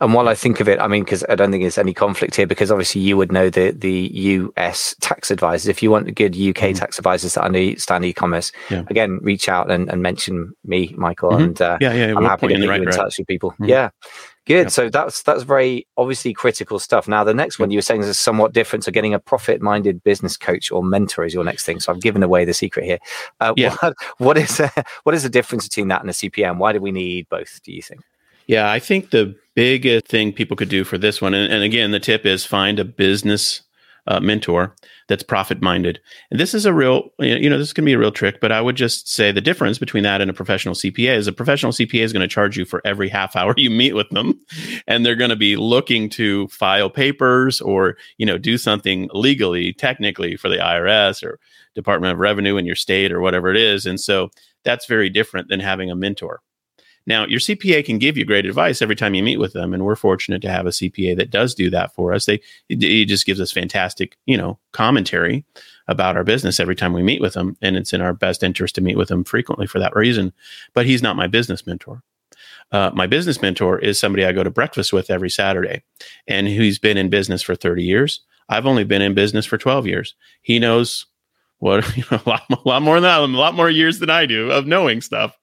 And 0.00 0.14
while 0.14 0.28
I 0.28 0.34
think 0.34 0.60
of 0.60 0.68
it, 0.68 0.80
I 0.80 0.86
mean, 0.86 1.04
because 1.04 1.24
I 1.28 1.34
don't 1.34 1.50
think 1.50 1.62
there's 1.62 1.78
any 1.78 1.94
conflict 1.94 2.34
here, 2.36 2.46
because 2.46 2.70
obviously 2.70 3.00
you 3.00 3.16
would 3.16 3.32
know 3.32 3.50
the 3.50 3.72
the 3.72 4.10
US 4.14 4.94
tax 5.00 5.30
advisors. 5.30 5.68
If 5.68 5.82
you 5.82 5.90
want 5.90 6.14
good 6.14 6.34
UK 6.34 6.38
mm-hmm. 6.38 6.78
tax 6.78 6.98
advisors 6.98 7.34
that 7.34 7.44
understand 7.44 8.04
e-commerce, 8.04 8.52
yeah. 8.70 8.84
again, 8.88 9.18
reach 9.22 9.48
out 9.48 9.70
and, 9.70 9.90
and 9.90 10.02
mention 10.02 10.52
me, 10.64 10.94
Michael, 10.96 11.30
mm-hmm. 11.30 11.44
and 11.44 11.62
uh, 11.62 11.78
yeah, 11.80 11.92
yeah, 11.92 12.06
I'm 12.08 12.16
we'll 12.16 12.28
happy 12.28 12.48
to 12.48 12.54
put 12.54 12.68
right 12.68 12.80
you 12.80 12.88
in 12.88 12.94
touch 12.94 13.18
with 13.18 13.26
people. 13.26 13.52
Mm-hmm. 13.52 13.64
Yeah. 13.66 13.90
Good. 14.46 14.70
So 14.70 14.88
that's 14.88 15.22
that's 15.24 15.42
very 15.42 15.86
obviously 15.96 16.32
critical 16.32 16.78
stuff. 16.78 17.08
Now 17.08 17.24
the 17.24 17.34
next 17.34 17.58
one 17.58 17.72
you 17.72 17.78
were 17.78 17.82
saying 17.82 18.02
is 18.02 18.18
somewhat 18.18 18.52
different. 18.52 18.84
So 18.84 18.92
getting 18.92 19.12
a 19.12 19.18
profit-minded 19.18 20.04
business 20.04 20.36
coach 20.36 20.70
or 20.70 20.84
mentor 20.84 21.24
is 21.24 21.34
your 21.34 21.42
next 21.42 21.64
thing. 21.64 21.80
So 21.80 21.92
I've 21.92 22.00
given 22.00 22.22
away 22.22 22.44
the 22.44 22.54
secret 22.54 22.84
here. 22.84 22.98
Uh, 23.40 23.52
yeah. 23.56 23.76
What, 23.82 23.94
what 24.18 24.38
is 24.38 24.60
uh, 24.60 24.70
what 25.02 25.14
is 25.14 25.24
the 25.24 25.28
difference 25.28 25.66
between 25.68 25.88
that 25.88 26.00
and 26.00 26.10
a 26.10 26.12
CPM? 26.12 26.58
Why 26.58 26.72
do 26.72 26.80
we 26.80 26.92
need 26.92 27.28
both? 27.28 27.60
Do 27.64 27.72
you 27.72 27.82
think? 27.82 28.02
Yeah, 28.46 28.70
I 28.70 28.78
think 28.78 29.10
the 29.10 29.34
biggest 29.54 30.06
thing 30.06 30.32
people 30.32 30.56
could 30.56 30.68
do 30.68 30.84
for 30.84 30.96
this 30.96 31.20
one, 31.20 31.34
and, 31.34 31.52
and 31.52 31.64
again, 31.64 31.90
the 31.90 31.98
tip 31.98 32.24
is 32.24 32.46
find 32.46 32.78
a 32.78 32.84
business 32.84 33.62
uh, 34.06 34.20
mentor 34.20 34.74
that's 35.08 35.22
profit 35.22 35.62
minded. 35.62 36.00
And 36.30 36.40
this 36.40 36.54
is 36.54 36.66
a 36.66 36.72
real, 36.72 37.10
you 37.18 37.48
know, 37.48 37.58
this 37.58 37.72
can 37.72 37.84
be 37.84 37.92
a 37.92 37.98
real 37.98 38.12
trick, 38.12 38.40
but 38.40 38.52
I 38.52 38.60
would 38.60 38.76
just 38.76 39.08
say 39.08 39.32
the 39.32 39.40
difference 39.40 39.78
between 39.78 40.02
that 40.02 40.20
and 40.20 40.30
a 40.30 40.34
professional 40.34 40.74
CPA 40.74 41.16
is 41.16 41.26
a 41.26 41.32
professional 41.32 41.72
CPA 41.72 42.02
is 42.02 42.12
going 42.12 42.22
to 42.22 42.32
charge 42.32 42.56
you 42.56 42.64
for 42.64 42.82
every 42.84 43.08
half 43.08 43.36
hour 43.36 43.54
you 43.58 43.70
meet 43.70 43.94
with 43.94 44.08
them. 44.10 44.38
And 44.86 45.04
they're 45.04 45.14
going 45.16 45.30
to 45.30 45.36
be 45.36 45.56
looking 45.56 46.08
to 46.10 46.48
file 46.48 46.90
papers 46.90 47.60
or, 47.60 47.96
you 48.18 48.26
know, 48.26 48.38
do 48.38 48.58
something 48.58 49.08
legally, 49.12 49.72
technically 49.72 50.36
for 50.36 50.48
the 50.48 50.58
IRS 50.58 51.22
or 51.22 51.38
Department 51.74 52.12
of 52.12 52.18
Revenue 52.18 52.56
in 52.56 52.66
your 52.66 52.76
state 52.76 53.12
or 53.12 53.20
whatever 53.20 53.50
it 53.50 53.56
is. 53.56 53.86
And 53.86 54.00
so 54.00 54.30
that's 54.64 54.86
very 54.86 55.10
different 55.10 55.48
than 55.48 55.60
having 55.60 55.90
a 55.90 55.96
mentor. 55.96 56.40
Now, 57.06 57.24
your 57.26 57.38
CPA 57.38 57.84
can 57.84 57.98
give 57.98 58.16
you 58.16 58.24
great 58.24 58.46
advice 58.46 58.82
every 58.82 58.96
time 58.96 59.14
you 59.14 59.22
meet 59.22 59.38
with 59.38 59.52
them, 59.52 59.72
and 59.72 59.84
we're 59.84 59.96
fortunate 59.96 60.42
to 60.42 60.50
have 60.50 60.66
a 60.66 60.70
CPA 60.70 61.16
that 61.16 61.30
does 61.30 61.54
do 61.54 61.70
that 61.70 61.94
for 61.94 62.12
us. 62.12 62.26
They 62.26 62.40
he 62.68 63.04
just 63.04 63.26
gives 63.26 63.40
us 63.40 63.52
fantastic, 63.52 64.16
you 64.26 64.36
know, 64.36 64.58
commentary 64.72 65.44
about 65.88 66.16
our 66.16 66.24
business 66.24 66.58
every 66.58 66.74
time 66.74 66.92
we 66.92 67.02
meet 67.02 67.20
with 67.20 67.34
them, 67.34 67.56
and 67.62 67.76
it's 67.76 67.92
in 67.92 68.00
our 68.00 68.12
best 68.12 68.42
interest 68.42 68.74
to 68.74 68.80
meet 68.80 68.96
with 68.96 69.08
them 69.08 69.24
frequently 69.24 69.66
for 69.66 69.78
that 69.78 69.94
reason. 69.94 70.32
But 70.74 70.86
he's 70.86 71.02
not 71.02 71.16
my 71.16 71.26
business 71.26 71.66
mentor. 71.66 72.02
Uh, 72.72 72.90
my 72.92 73.06
business 73.06 73.40
mentor 73.40 73.78
is 73.78 73.98
somebody 73.98 74.24
I 74.24 74.32
go 74.32 74.42
to 74.42 74.50
breakfast 74.50 74.92
with 74.92 75.10
every 75.10 75.30
Saturday, 75.30 75.82
and 76.26 76.48
he's 76.48 76.78
been 76.78 76.96
in 76.96 77.08
business 77.08 77.42
for 77.42 77.54
30 77.54 77.84
years. 77.84 78.22
I've 78.48 78.66
only 78.66 78.84
been 78.84 79.02
in 79.02 79.14
business 79.14 79.46
for 79.46 79.58
12 79.58 79.86
years. 79.86 80.14
He 80.42 80.58
knows 80.58 81.06
what 81.58 81.96
you 81.96 82.04
know, 82.10 82.20
a 82.24 82.28
lot, 82.28 82.42
a 82.50 82.68
lot 82.68 82.82
more 82.82 82.96
than 82.96 83.04
that, 83.04 83.20
a 83.20 83.26
lot 83.26 83.54
more 83.54 83.70
years 83.70 83.98
than 83.98 84.10
I 84.10 84.26
do 84.26 84.50
of 84.50 84.66
knowing 84.66 85.00
stuff. 85.00 85.36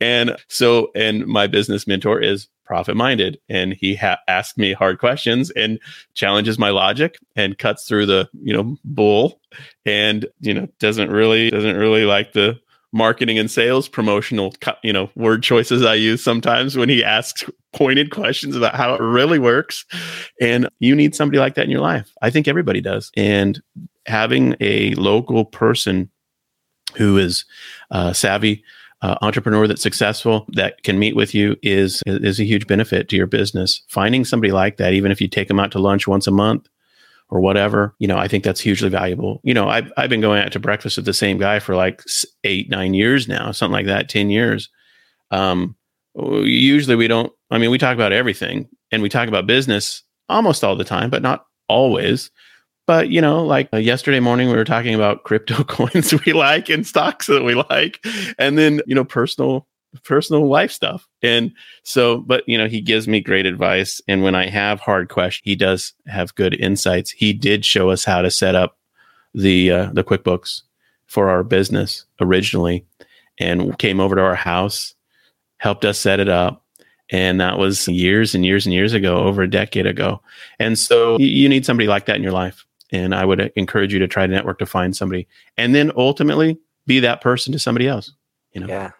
And 0.00 0.36
so, 0.48 0.90
and 0.94 1.26
my 1.26 1.46
business 1.46 1.86
mentor 1.86 2.20
is 2.20 2.48
profit 2.64 2.96
minded, 2.96 3.38
and 3.48 3.72
he 3.74 3.94
ha- 3.94 4.18
asks 4.28 4.58
me 4.58 4.72
hard 4.72 4.98
questions 4.98 5.50
and 5.50 5.78
challenges 6.14 6.58
my 6.58 6.70
logic 6.70 7.16
and 7.36 7.58
cuts 7.58 7.86
through 7.86 8.06
the 8.06 8.28
you 8.42 8.52
know 8.52 8.76
bull, 8.84 9.40
and 9.84 10.26
you 10.40 10.54
know 10.54 10.68
doesn't 10.78 11.10
really 11.10 11.50
doesn't 11.50 11.76
really 11.76 12.04
like 12.04 12.32
the 12.32 12.58
marketing 12.96 13.38
and 13.38 13.50
sales 13.50 13.88
promotional 13.88 14.54
you 14.82 14.92
know 14.92 15.10
word 15.14 15.42
choices 15.42 15.84
i 15.84 15.94
use 15.94 16.22
sometimes 16.22 16.76
when 16.76 16.88
he 16.88 17.04
asks 17.04 17.44
pointed 17.76 18.10
questions 18.10 18.56
about 18.56 18.74
how 18.74 18.94
it 18.94 19.00
really 19.00 19.38
works. 19.38 19.84
And 20.40 20.68
you 20.80 20.96
need 20.96 21.14
somebody 21.14 21.38
like 21.38 21.54
that 21.54 21.64
in 21.64 21.70
your 21.70 21.80
life. 21.80 22.10
I 22.22 22.30
think 22.30 22.48
everybody 22.48 22.80
does. 22.80 23.12
And 23.16 23.62
having 24.06 24.56
a 24.60 24.94
local 24.94 25.44
person 25.44 26.10
who 26.96 27.18
is 27.18 27.44
uh, 27.90 28.12
savvy 28.12 28.64
uh, 29.02 29.16
entrepreneur 29.20 29.66
that's 29.66 29.82
successful 29.82 30.46
that 30.54 30.82
can 30.82 30.98
meet 30.98 31.14
with 31.14 31.34
you 31.34 31.54
is 31.62 32.02
is 32.06 32.40
a 32.40 32.44
huge 32.44 32.66
benefit 32.66 33.10
to 33.10 33.16
your 33.16 33.26
business. 33.26 33.82
Finding 33.88 34.24
somebody 34.24 34.52
like 34.52 34.78
that 34.78 34.94
even 34.94 35.12
if 35.12 35.20
you 35.20 35.28
take 35.28 35.48
them 35.48 35.60
out 35.60 35.70
to 35.72 35.78
lunch 35.78 36.08
once 36.08 36.26
a 36.26 36.30
month 36.30 36.66
or 37.28 37.40
whatever, 37.40 37.94
you 37.98 38.06
know, 38.06 38.18
I 38.18 38.28
think 38.28 38.44
that's 38.44 38.60
hugely 38.60 38.88
valuable. 38.88 39.40
You 39.42 39.54
know, 39.54 39.68
I've, 39.68 39.92
I've 39.96 40.10
been 40.10 40.20
going 40.20 40.42
out 40.42 40.52
to 40.52 40.60
breakfast 40.60 40.96
with 40.96 41.06
the 41.06 41.12
same 41.12 41.38
guy 41.38 41.58
for 41.58 41.74
like 41.74 42.02
eight, 42.44 42.70
nine 42.70 42.94
years 42.94 43.26
now, 43.26 43.50
something 43.50 43.72
like 43.72 43.86
that, 43.86 44.08
10 44.08 44.30
years. 44.30 44.68
Um, 45.30 45.76
usually 46.14 46.94
we 46.94 47.08
don't, 47.08 47.32
I 47.50 47.58
mean, 47.58 47.70
we 47.70 47.78
talk 47.78 47.94
about 47.94 48.12
everything 48.12 48.68
and 48.92 49.02
we 49.02 49.08
talk 49.08 49.28
about 49.28 49.46
business 49.46 50.04
almost 50.28 50.62
all 50.62 50.76
the 50.76 50.84
time, 50.84 51.10
but 51.10 51.22
not 51.22 51.46
always. 51.68 52.30
But, 52.86 53.08
you 53.08 53.20
know, 53.20 53.44
like 53.44 53.68
uh, 53.72 53.78
yesterday 53.78 54.20
morning, 54.20 54.48
we 54.48 54.54
were 54.54 54.64
talking 54.64 54.94
about 54.94 55.24
crypto 55.24 55.64
coins 55.64 56.14
we 56.24 56.32
like 56.32 56.68
and 56.68 56.86
stocks 56.86 57.26
that 57.26 57.42
we 57.42 57.54
like. 57.54 58.04
And 58.38 58.56
then, 58.56 58.80
you 58.86 58.94
know, 58.94 59.04
personal 59.04 59.66
personal 60.04 60.48
life 60.48 60.70
stuff. 60.70 61.08
And 61.22 61.52
so, 61.82 62.18
but 62.18 62.44
you 62.46 62.56
know, 62.58 62.68
he 62.68 62.80
gives 62.80 63.08
me 63.08 63.20
great 63.20 63.46
advice. 63.46 64.00
And 64.08 64.22
when 64.22 64.34
I 64.34 64.48
have 64.48 64.80
hard 64.80 65.08
questions, 65.08 65.42
he 65.44 65.56
does 65.56 65.94
have 66.06 66.34
good 66.34 66.54
insights. 66.54 67.10
He 67.10 67.32
did 67.32 67.64
show 67.64 67.90
us 67.90 68.04
how 68.04 68.22
to 68.22 68.30
set 68.30 68.54
up 68.54 68.78
the 69.34 69.70
uh, 69.70 69.90
the 69.92 70.04
QuickBooks 70.04 70.62
for 71.06 71.28
our 71.28 71.44
business 71.44 72.04
originally, 72.20 72.84
and 73.38 73.78
came 73.78 74.00
over 74.00 74.16
to 74.16 74.22
our 74.22 74.34
house, 74.34 74.94
helped 75.58 75.84
us 75.84 75.98
set 75.98 76.20
it 76.20 76.28
up. 76.28 76.64
And 77.10 77.40
that 77.40 77.58
was 77.58 77.86
years 77.86 78.34
and 78.34 78.44
years 78.44 78.66
and 78.66 78.74
years 78.74 78.92
ago, 78.92 79.18
over 79.18 79.42
a 79.42 79.50
decade 79.50 79.86
ago. 79.86 80.20
And 80.58 80.76
so 80.76 81.16
you 81.18 81.48
need 81.48 81.64
somebody 81.64 81.86
like 81.86 82.06
that 82.06 82.16
in 82.16 82.22
your 82.22 82.32
life. 82.32 82.66
And 82.90 83.14
I 83.14 83.24
would 83.24 83.52
encourage 83.54 83.92
you 83.92 84.00
to 84.00 84.08
try 84.08 84.26
to 84.26 84.32
network 84.32 84.58
to 84.58 84.66
find 84.66 84.96
somebody 84.96 85.28
and 85.56 85.74
then 85.74 85.92
ultimately 85.96 86.58
be 86.86 87.00
that 87.00 87.20
person 87.20 87.52
to 87.52 87.58
somebody 87.58 87.86
else. 87.86 88.12
You 88.52 88.62
know? 88.62 88.66
Yeah. 88.66 88.90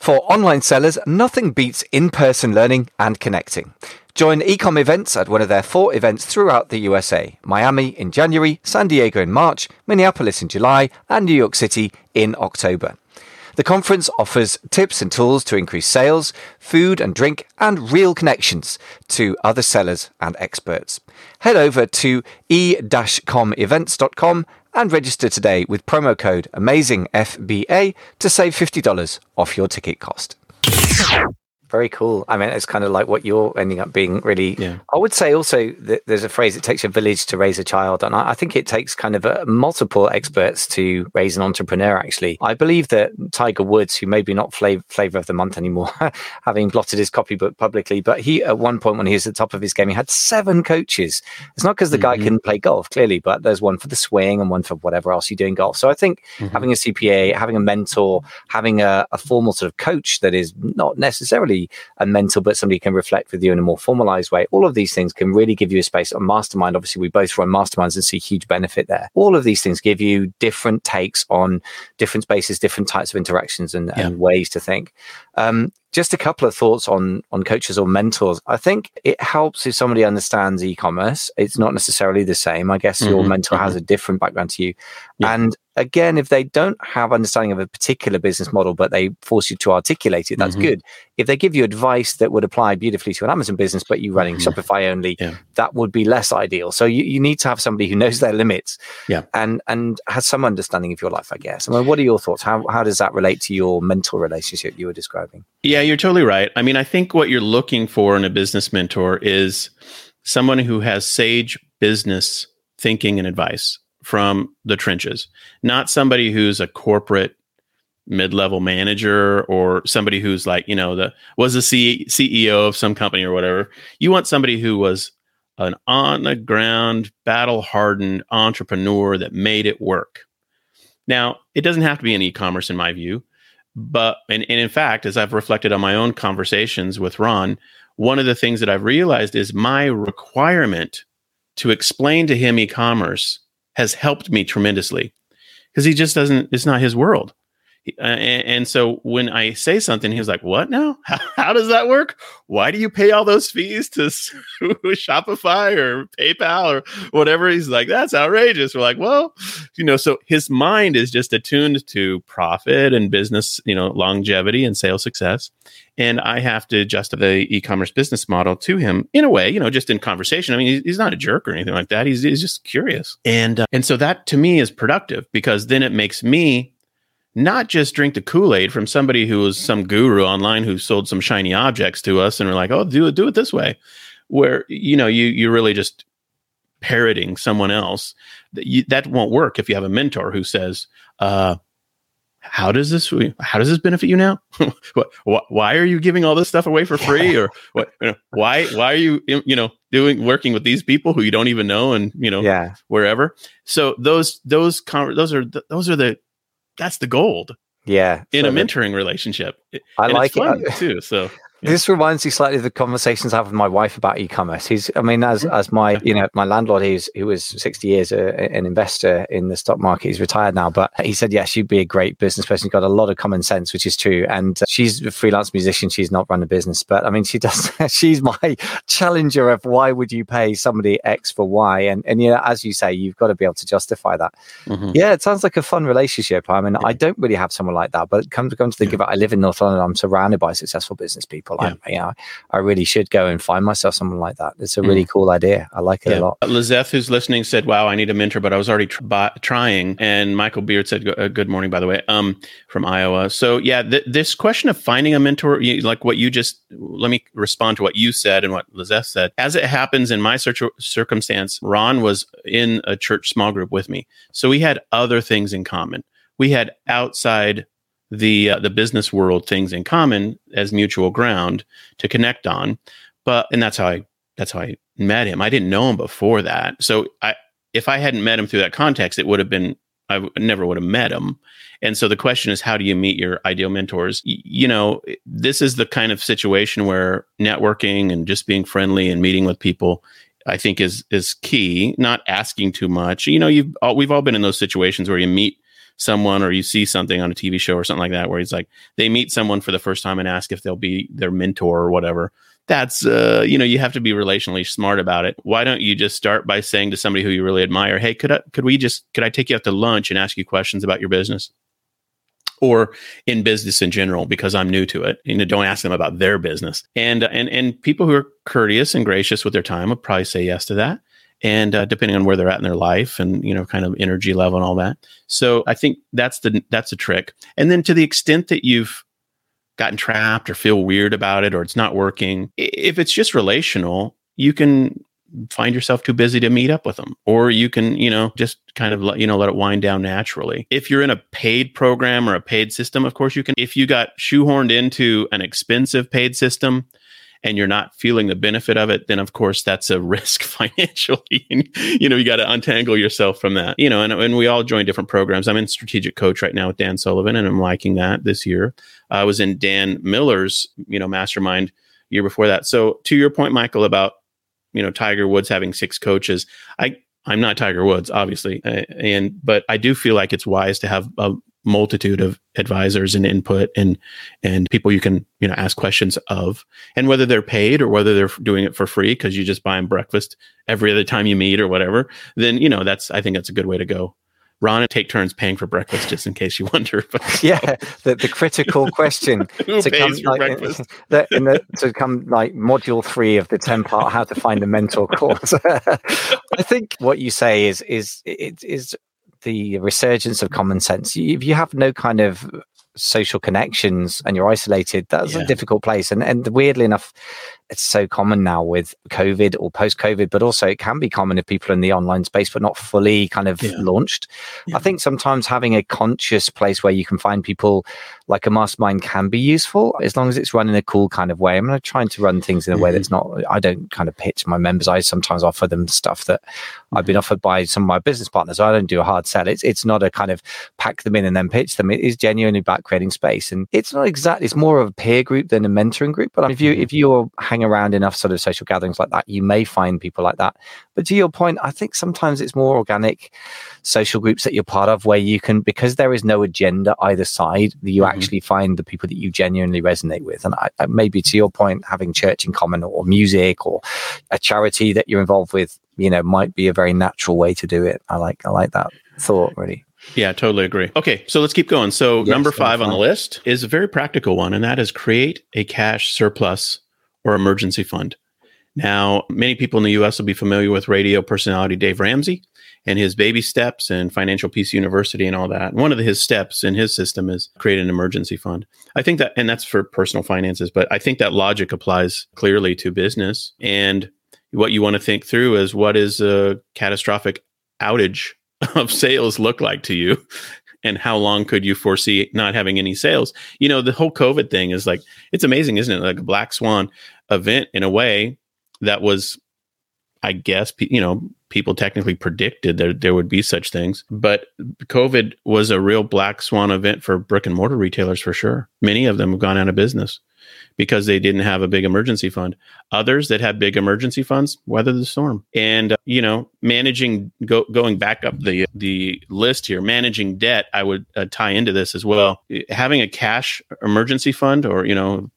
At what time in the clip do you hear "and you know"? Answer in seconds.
201.92-202.40, 232.06-232.40, 323.18-323.64, 351.50-352.16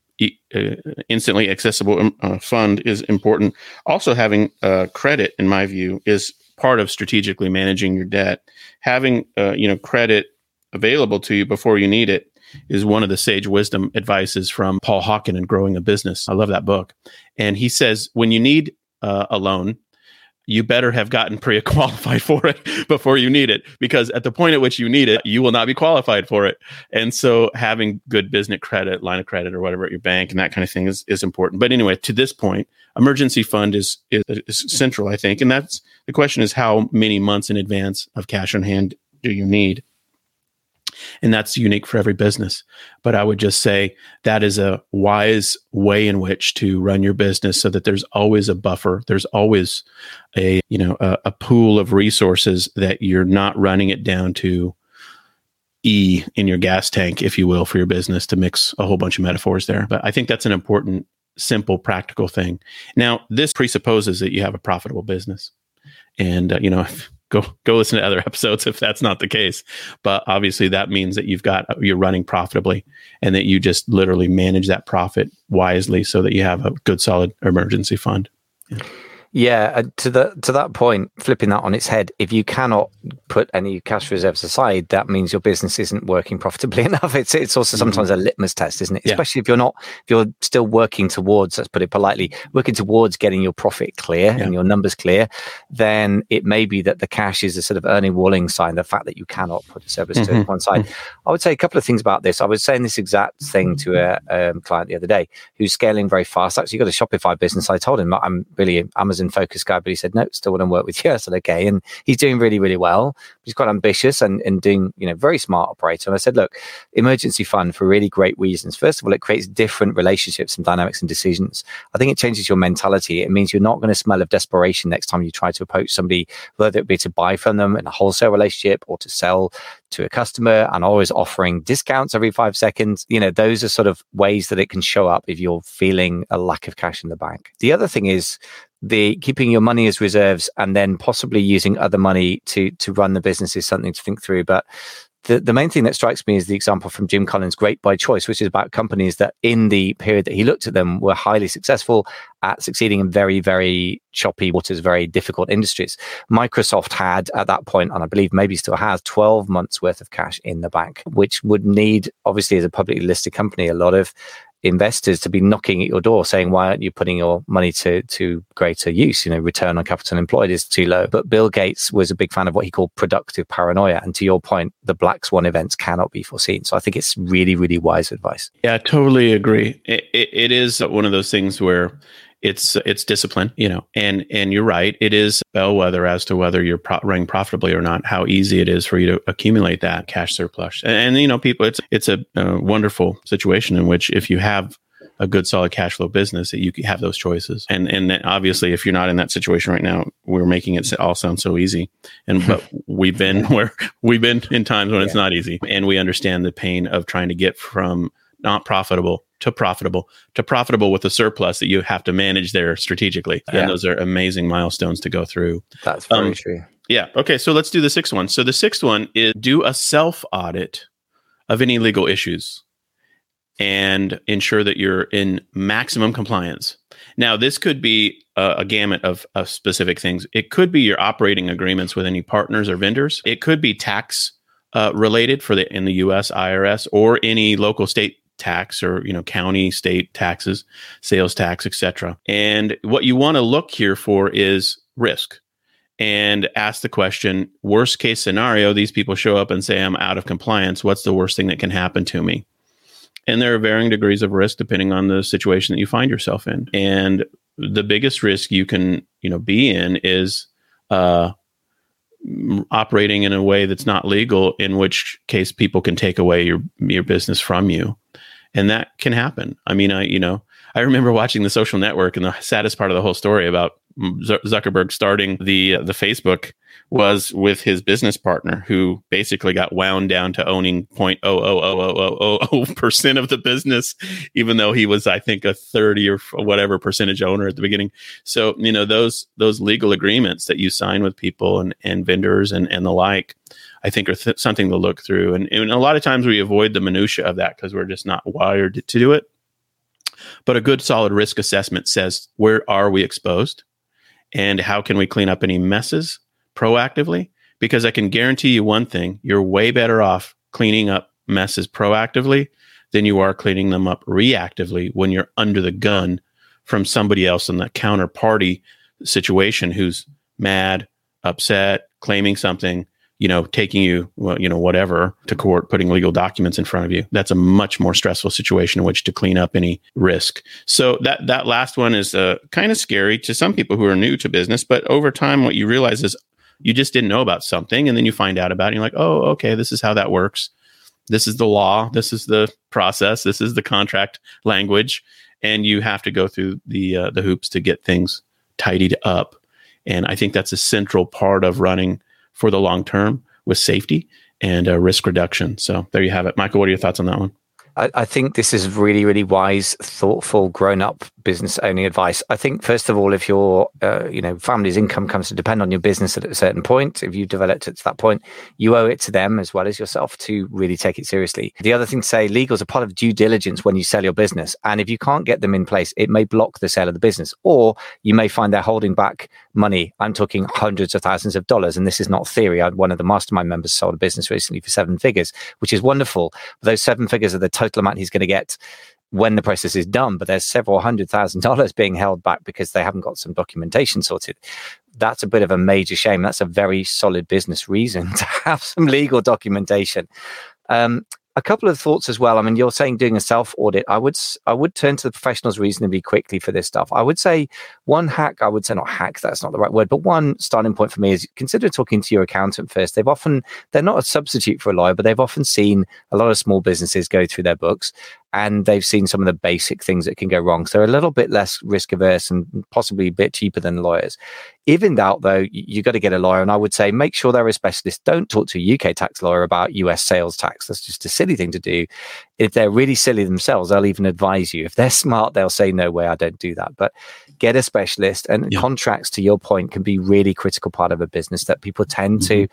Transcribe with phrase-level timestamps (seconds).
[0.56, 0.76] uh,
[1.10, 3.56] instantly accessible um, uh, fund is important.
[3.86, 8.48] Also, having uh, credit, in my view, is part of strategically managing your debt.
[8.82, 10.28] Having uh, you know credit
[10.72, 12.33] available to you before you need it
[12.70, 16.28] is one of the sage wisdom advices from Paul Hawken in Growing a Business.
[16.30, 16.94] I love that book.
[17.38, 19.78] And he says when you need uh, a loan,
[20.46, 24.54] you better have gotten pre-qualified for it before you need it because at the point
[24.54, 26.58] at which you need it you will not be qualified for it
[26.92, 30.40] and so having good business credit line of credit or whatever at your bank and
[30.40, 33.98] that kind of thing is, is important but anyway to this point emergency fund is,
[34.12, 38.08] is, is central i think and that's the question is how many months in advance
[38.16, 39.84] of cash on hand do you need
[41.22, 42.64] and that's unique for every business.
[43.02, 47.14] But I would just say that is a wise way in which to run your
[47.14, 49.02] business so that there's always a buffer.
[49.08, 49.84] There's always
[50.38, 54.76] a, you know, a, a pool of resources that you're not running it down to
[55.84, 58.98] E in your gas tank, if you will, for your business to mix a whole
[58.98, 59.86] bunch of metaphors there.
[59.90, 61.06] But I think that's an important,
[61.38, 62.60] simple, practical thing.
[62.96, 65.52] Now, this presupposes that you have a profitable business.
[66.18, 69.28] And, uh, you know, if, go go listen to other episodes if that's not the
[69.28, 69.64] case.
[70.04, 72.86] But obviously, that means that you've got you're running profitably,
[73.22, 77.02] and that you just literally manage that profit wisely so that you have a good,
[77.02, 78.30] solid emergency fund.
[78.70, 78.80] Yeah.
[79.36, 82.92] Yeah, uh, to the to that point, flipping that on its head, if you cannot
[83.30, 87.16] put any cash reserves aside, that means your business isn't working profitably enough.
[87.16, 87.80] It's it's also mm-hmm.
[87.80, 89.02] sometimes a litmus test, isn't it?
[89.04, 89.14] Yeah.
[89.14, 93.18] Especially if you're not if you're still working towards, let's put it politely, working towards
[93.18, 94.44] getting your profit clear yeah.
[94.44, 95.28] and your numbers clear,
[95.68, 98.84] then it may be that the cash is a sort of earning warning sign, the
[98.84, 100.42] fact that you cannot put a service mm-hmm.
[100.42, 100.82] to one side.
[100.82, 101.28] Mm-hmm.
[101.28, 102.40] I would say a couple of things about this.
[102.40, 106.08] I was saying this exact thing to a um, client the other day who's scaling
[106.08, 106.60] very fast.
[106.60, 107.72] Actually, got a Shopify business.
[107.72, 110.66] I told him I'm really Amazon focused guy, but he said, no, still want to
[110.66, 111.12] work with you.
[111.14, 111.68] I said, okay.
[111.68, 113.16] And he's doing really, really well.
[113.44, 116.10] He's quite ambitious and, and doing, you know, very smart operator.
[116.10, 116.56] And I said, look,
[116.94, 118.76] emergency fund for really great reasons.
[118.76, 121.64] First of all, it creates different relationships and dynamics and decisions.
[121.94, 123.22] I think it changes your mentality.
[123.22, 125.92] It means you're not going to smell of desperation next time you try to approach
[125.92, 126.28] somebody,
[126.58, 129.52] whether it be to buy from them in a wholesale relationship or to sell
[129.92, 133.06] to a customer and always offering discounts every five seconds.
[133.10, 136.26] You know, those are sort of ways that it can show up if you're feeling
[136.30, 137.52] a lack of cash in the bank.
[137.60, 138.40] The other thing is
[138.84, 143.14] the keeping your money as reserves and then possibly using other money to to run
[143.14, 144.44] the business is something to think through.
[144.44, 144.66] But
[145.26, 147.96] the, the main thing that strikes me is the example from Jim Collins' Great by
[147.96, 151.14] Choice, which is about companies that in the period that he looked at them were
[151.14, 152.06] highly successful
[152.42, 155.98] at succeeding in very, very choppy waters, very difficult industries.
[156.30, 160.12] Microsoft had at that point, and I believe maybe still has, 12 months worth of
[160.12, 163.94] cash in the bank, which would need, obviously, as a publicly listed company, a lot
[163.94, 164.14] of
[164.64, 168.02] investors to be knocking at your door saying, why aren't you putting your money to,
[168.04, 169.26] to greater use?
[169.26, 171.08] You know, return on capital employed is too low.
[171.08, 174.00] But Bill Gates was a big fan of what he called productive paranoia.
[174.04, 176.64] And to your point, the black swan events cannot be foreseen.
[176.64, 178.50] So I think it's really, really wise advice.
[178.64, 179.82] Yeah, I totally agree.
[179.86, 182.00] it, it, it is one of those things where
[182.44, 184.98] it's it's discipline, you know, and and you're right.
[185.00, 188.06] It is bellwether as to whether you're pro- running profitably or not.
[188.06, 191.40] How easy it is for you to accumulate that cash surplus, and, and you know,
[191.40, 194.78] people, it's it's a, a, wonderful situation in which if you have
[195.20, 198.84] a good solid cash flow business that you have those choices and and obviously if
[198.86, 201.90] you're not in that situation right now we're making it all sound so easy
[202.26, 205.06] and but we've been where we've been in times when yeah.
[205.06, 208.12] it's not easy and we understand the pain of trying to get from
[208.44, 212.76] not profitable to profitable to profitable with a surplus that you have to manage there
[212.76, 213.44] strategically.
[213.52, 213.62] Yeah.
[213.62, 215.64] And those are amazing milestones to go through.
[215.84, 216.64] That's very um, true.
[216.90, 217.08] Yeah.
[217.16, 217.38] Okay.
[217.38, 218.28] So let's do the sixth one.
[218.28, 220.86] So the sixth one is do a self audit
[221.50, 222.64] of any legal issues
[223.60, 226.78] and ensure that you're in maximum compliance.
[227.18, 230.26] Now, this could be a, a gamut of, of specific things.
[230.34, 233.22] It could be your operating agreements with any partners or vendors.
[233.26, 234.32] It could be tax
[234.74, 236.32] uh, related for the in the U.S.
[236.32, 240.66] IRS or any local state tax or you know county state taxes
[241.02, 245.40] sales tax etc and what you want to look here for is risk
[246.00, 250.18] and ask the question worst case scenario these people show up and say i'm out
[250.18, 250.84] of compliance.
[250.84, 252.46] What's the worst thing that can happen to me
[253.28, 256.48] and there are varying degrees of risk depending on the situation that you find yourself
[256.48, 256.68] in.
[256.74, 257.26] And
[257.58, 260.48] the biggest risk you can you know be in is
[260.90, 261.32] uh,
[262.72, 266.60] operating in a way that's not legal in which case people can take away your
[266.80, 267.96] your business from you
[268.54, 269.58] and that can happen.
[269.68, 270.42] I mean, I you know
[270.76, 273.74] I remember watching the Social Network, and the saddest part of the whole story about
[274.00, 276.54] Zuckerberg starting the uh, the Facebook
[276.90, 283.30] was with his business partner who basically got wound down to owning 0.00000 percent of
[283.30, 283.96] the business,
[284.36, 287.92] even though he was, I think, a 30 or whatever percentage owner at the beginning.
[288.24, 292.52] So, you know, those those legal agreements that you sign with people and, and vendors
[292.52, 293.36] and, and the like,
[293.84, 295.34] I think are th- something to look through.
[295.34, 298.06] And, and a lot of times we avoid the minutia of that because we're just
[298.06, 299.26] not wired to do it.
[300.46, 303.64] But a good solid risk assessment says where are we exposed
[304.34, 306.20] and how can we clean up any messes
[306.56, 307.30] proactively?
[307.60, 312.48] Because I can guarantee you one thing you're way better off cleaning up messes proactively
[312.92, 316.22] than you are cleaning them up reactively when you're under the gun
[316.64, 318.62] from somebody else in the counterparty
[319.04, 320.06] situation who's
[320.38, 320.88] mad,
[321.24, 322.86] upset, claiming something,
[323.20, 326.86] you know, taking you, well, you know, whatever to court, putting legal documents in front
[326.86, 327.06] of you.
[327.12, 330.44] That's a much more stressful situation in which to clean up any risk.
[330.66, 333.96] So that that last one is uh, kind of scary to some people who are
[333.96, 336.16] new to business, but over time, what you realize is
[336.60, 338.68] you just didn't know about something, and then you find out about it.
[338.68, 340.50] And you're like, oh, okay, this is how that works.
[341.08, 341.90] This is the law.
[341.90, 343.24] This is the process.
[343.24, 345.04] This is the contract language,
[345.42, 348.22] and you have to go through the uh, the hoops to get things
[348.58, 349.36] tidied up.
[349.86, 352.02] And I think that's a central part of running
[352.34, 354.08] for the long term with safety
[354.42, 355.58] and uh, risk reduction.
[355.58, 356.38] So there you have it.
[356.38, 357.32] Michael, what are your thoughts on that one?
[357.76, 362.22] I, I think this is really, really wise, thoughtful, grown up business owning advice.
[362.30, 365.62] I think first of all, if your uh, you know family's income comes to depend
[365.62, 368.22] on your business at a certain point, if you've developed it to that point,
[368.58, 371.54] you owe it to them as well as yourself to really take it seriously.
[371.62, 374.14] The other thing to say, legals are part of due diligence when you sell your
[374.14, 376.94] business, and if you can't get them in place, it may block the sale of
[376.94, 379.94] the business, or you may find they're holding back money.
[380.00, 382.62] I'm talking hundreds of thousands of dollars, and this is not theory.
[382.62, 385.82] I, one of the mastermind members sold a business recently for seven figures, which is
[385.82, 386.34] wonderful.
[386.62, 388.58] Those seven figures are the total amount he's going to get
[389.14, 392.72] when the process is done, but there's several hundred thousand dollars being held back because
[392.72, 394.38] they haven't got some documentation sorted.
[394.98, 396.24] That's a bit of a major shame.
[396.24, 400.08] That's a very solid business reason to have some legal documentation.
[400.70, 401.06] Um,
[401.36, 402.38] a couple of thoughts as well.
[402.38, 403.84] I mean, you're saying doing a self audit.
[403.88, 406.92] I would I would turn to the professionals reasonably quickly for this stuff.
[406.94, 407.48] I would say
[407.86, 408.42] one hack.
[408.42, 409.20] I would say not hack.
[409.20, 412.16] That's not the right word, but one starting point for me is consider talking to
[412.16, 412.96] your accountant first.
[412.96, 416.30] They've often they're not a substitute for a lawyer, but they've often seen a lot
[416.30, 417.94] of small businesses go through their books
[418.34, 420.66] and they've seen some of the basic things that can go wrong.
[420.66, 424.18] So they're a little bit less risk averse and possibly a bit cheaper than lawyers.
[424.66, 426.42] If in doubt, though, you've got to get a lawyer.
[426.42, 428.04] And I would say make sure they're a specialist.
[428.06, 430.68] Don't talk to a UK tax lawyer about US sales tax.
[430.68, 431.86] That's just a silly thing to do.
[432.40, 434.66] If they're really silly themselves, they'll even advise you.
[434.66, 436.76] If they're smart, they'll say, no way, I don't do that.
[436.76, 436.92] But
[437.38, 438.60] get a specialist and yeah.
[438.60, 442.22] contracts, to your point, can be really critical part of a business that people tend
[442.22, 442.46] mm-hmm.
[442.46, 442.48] to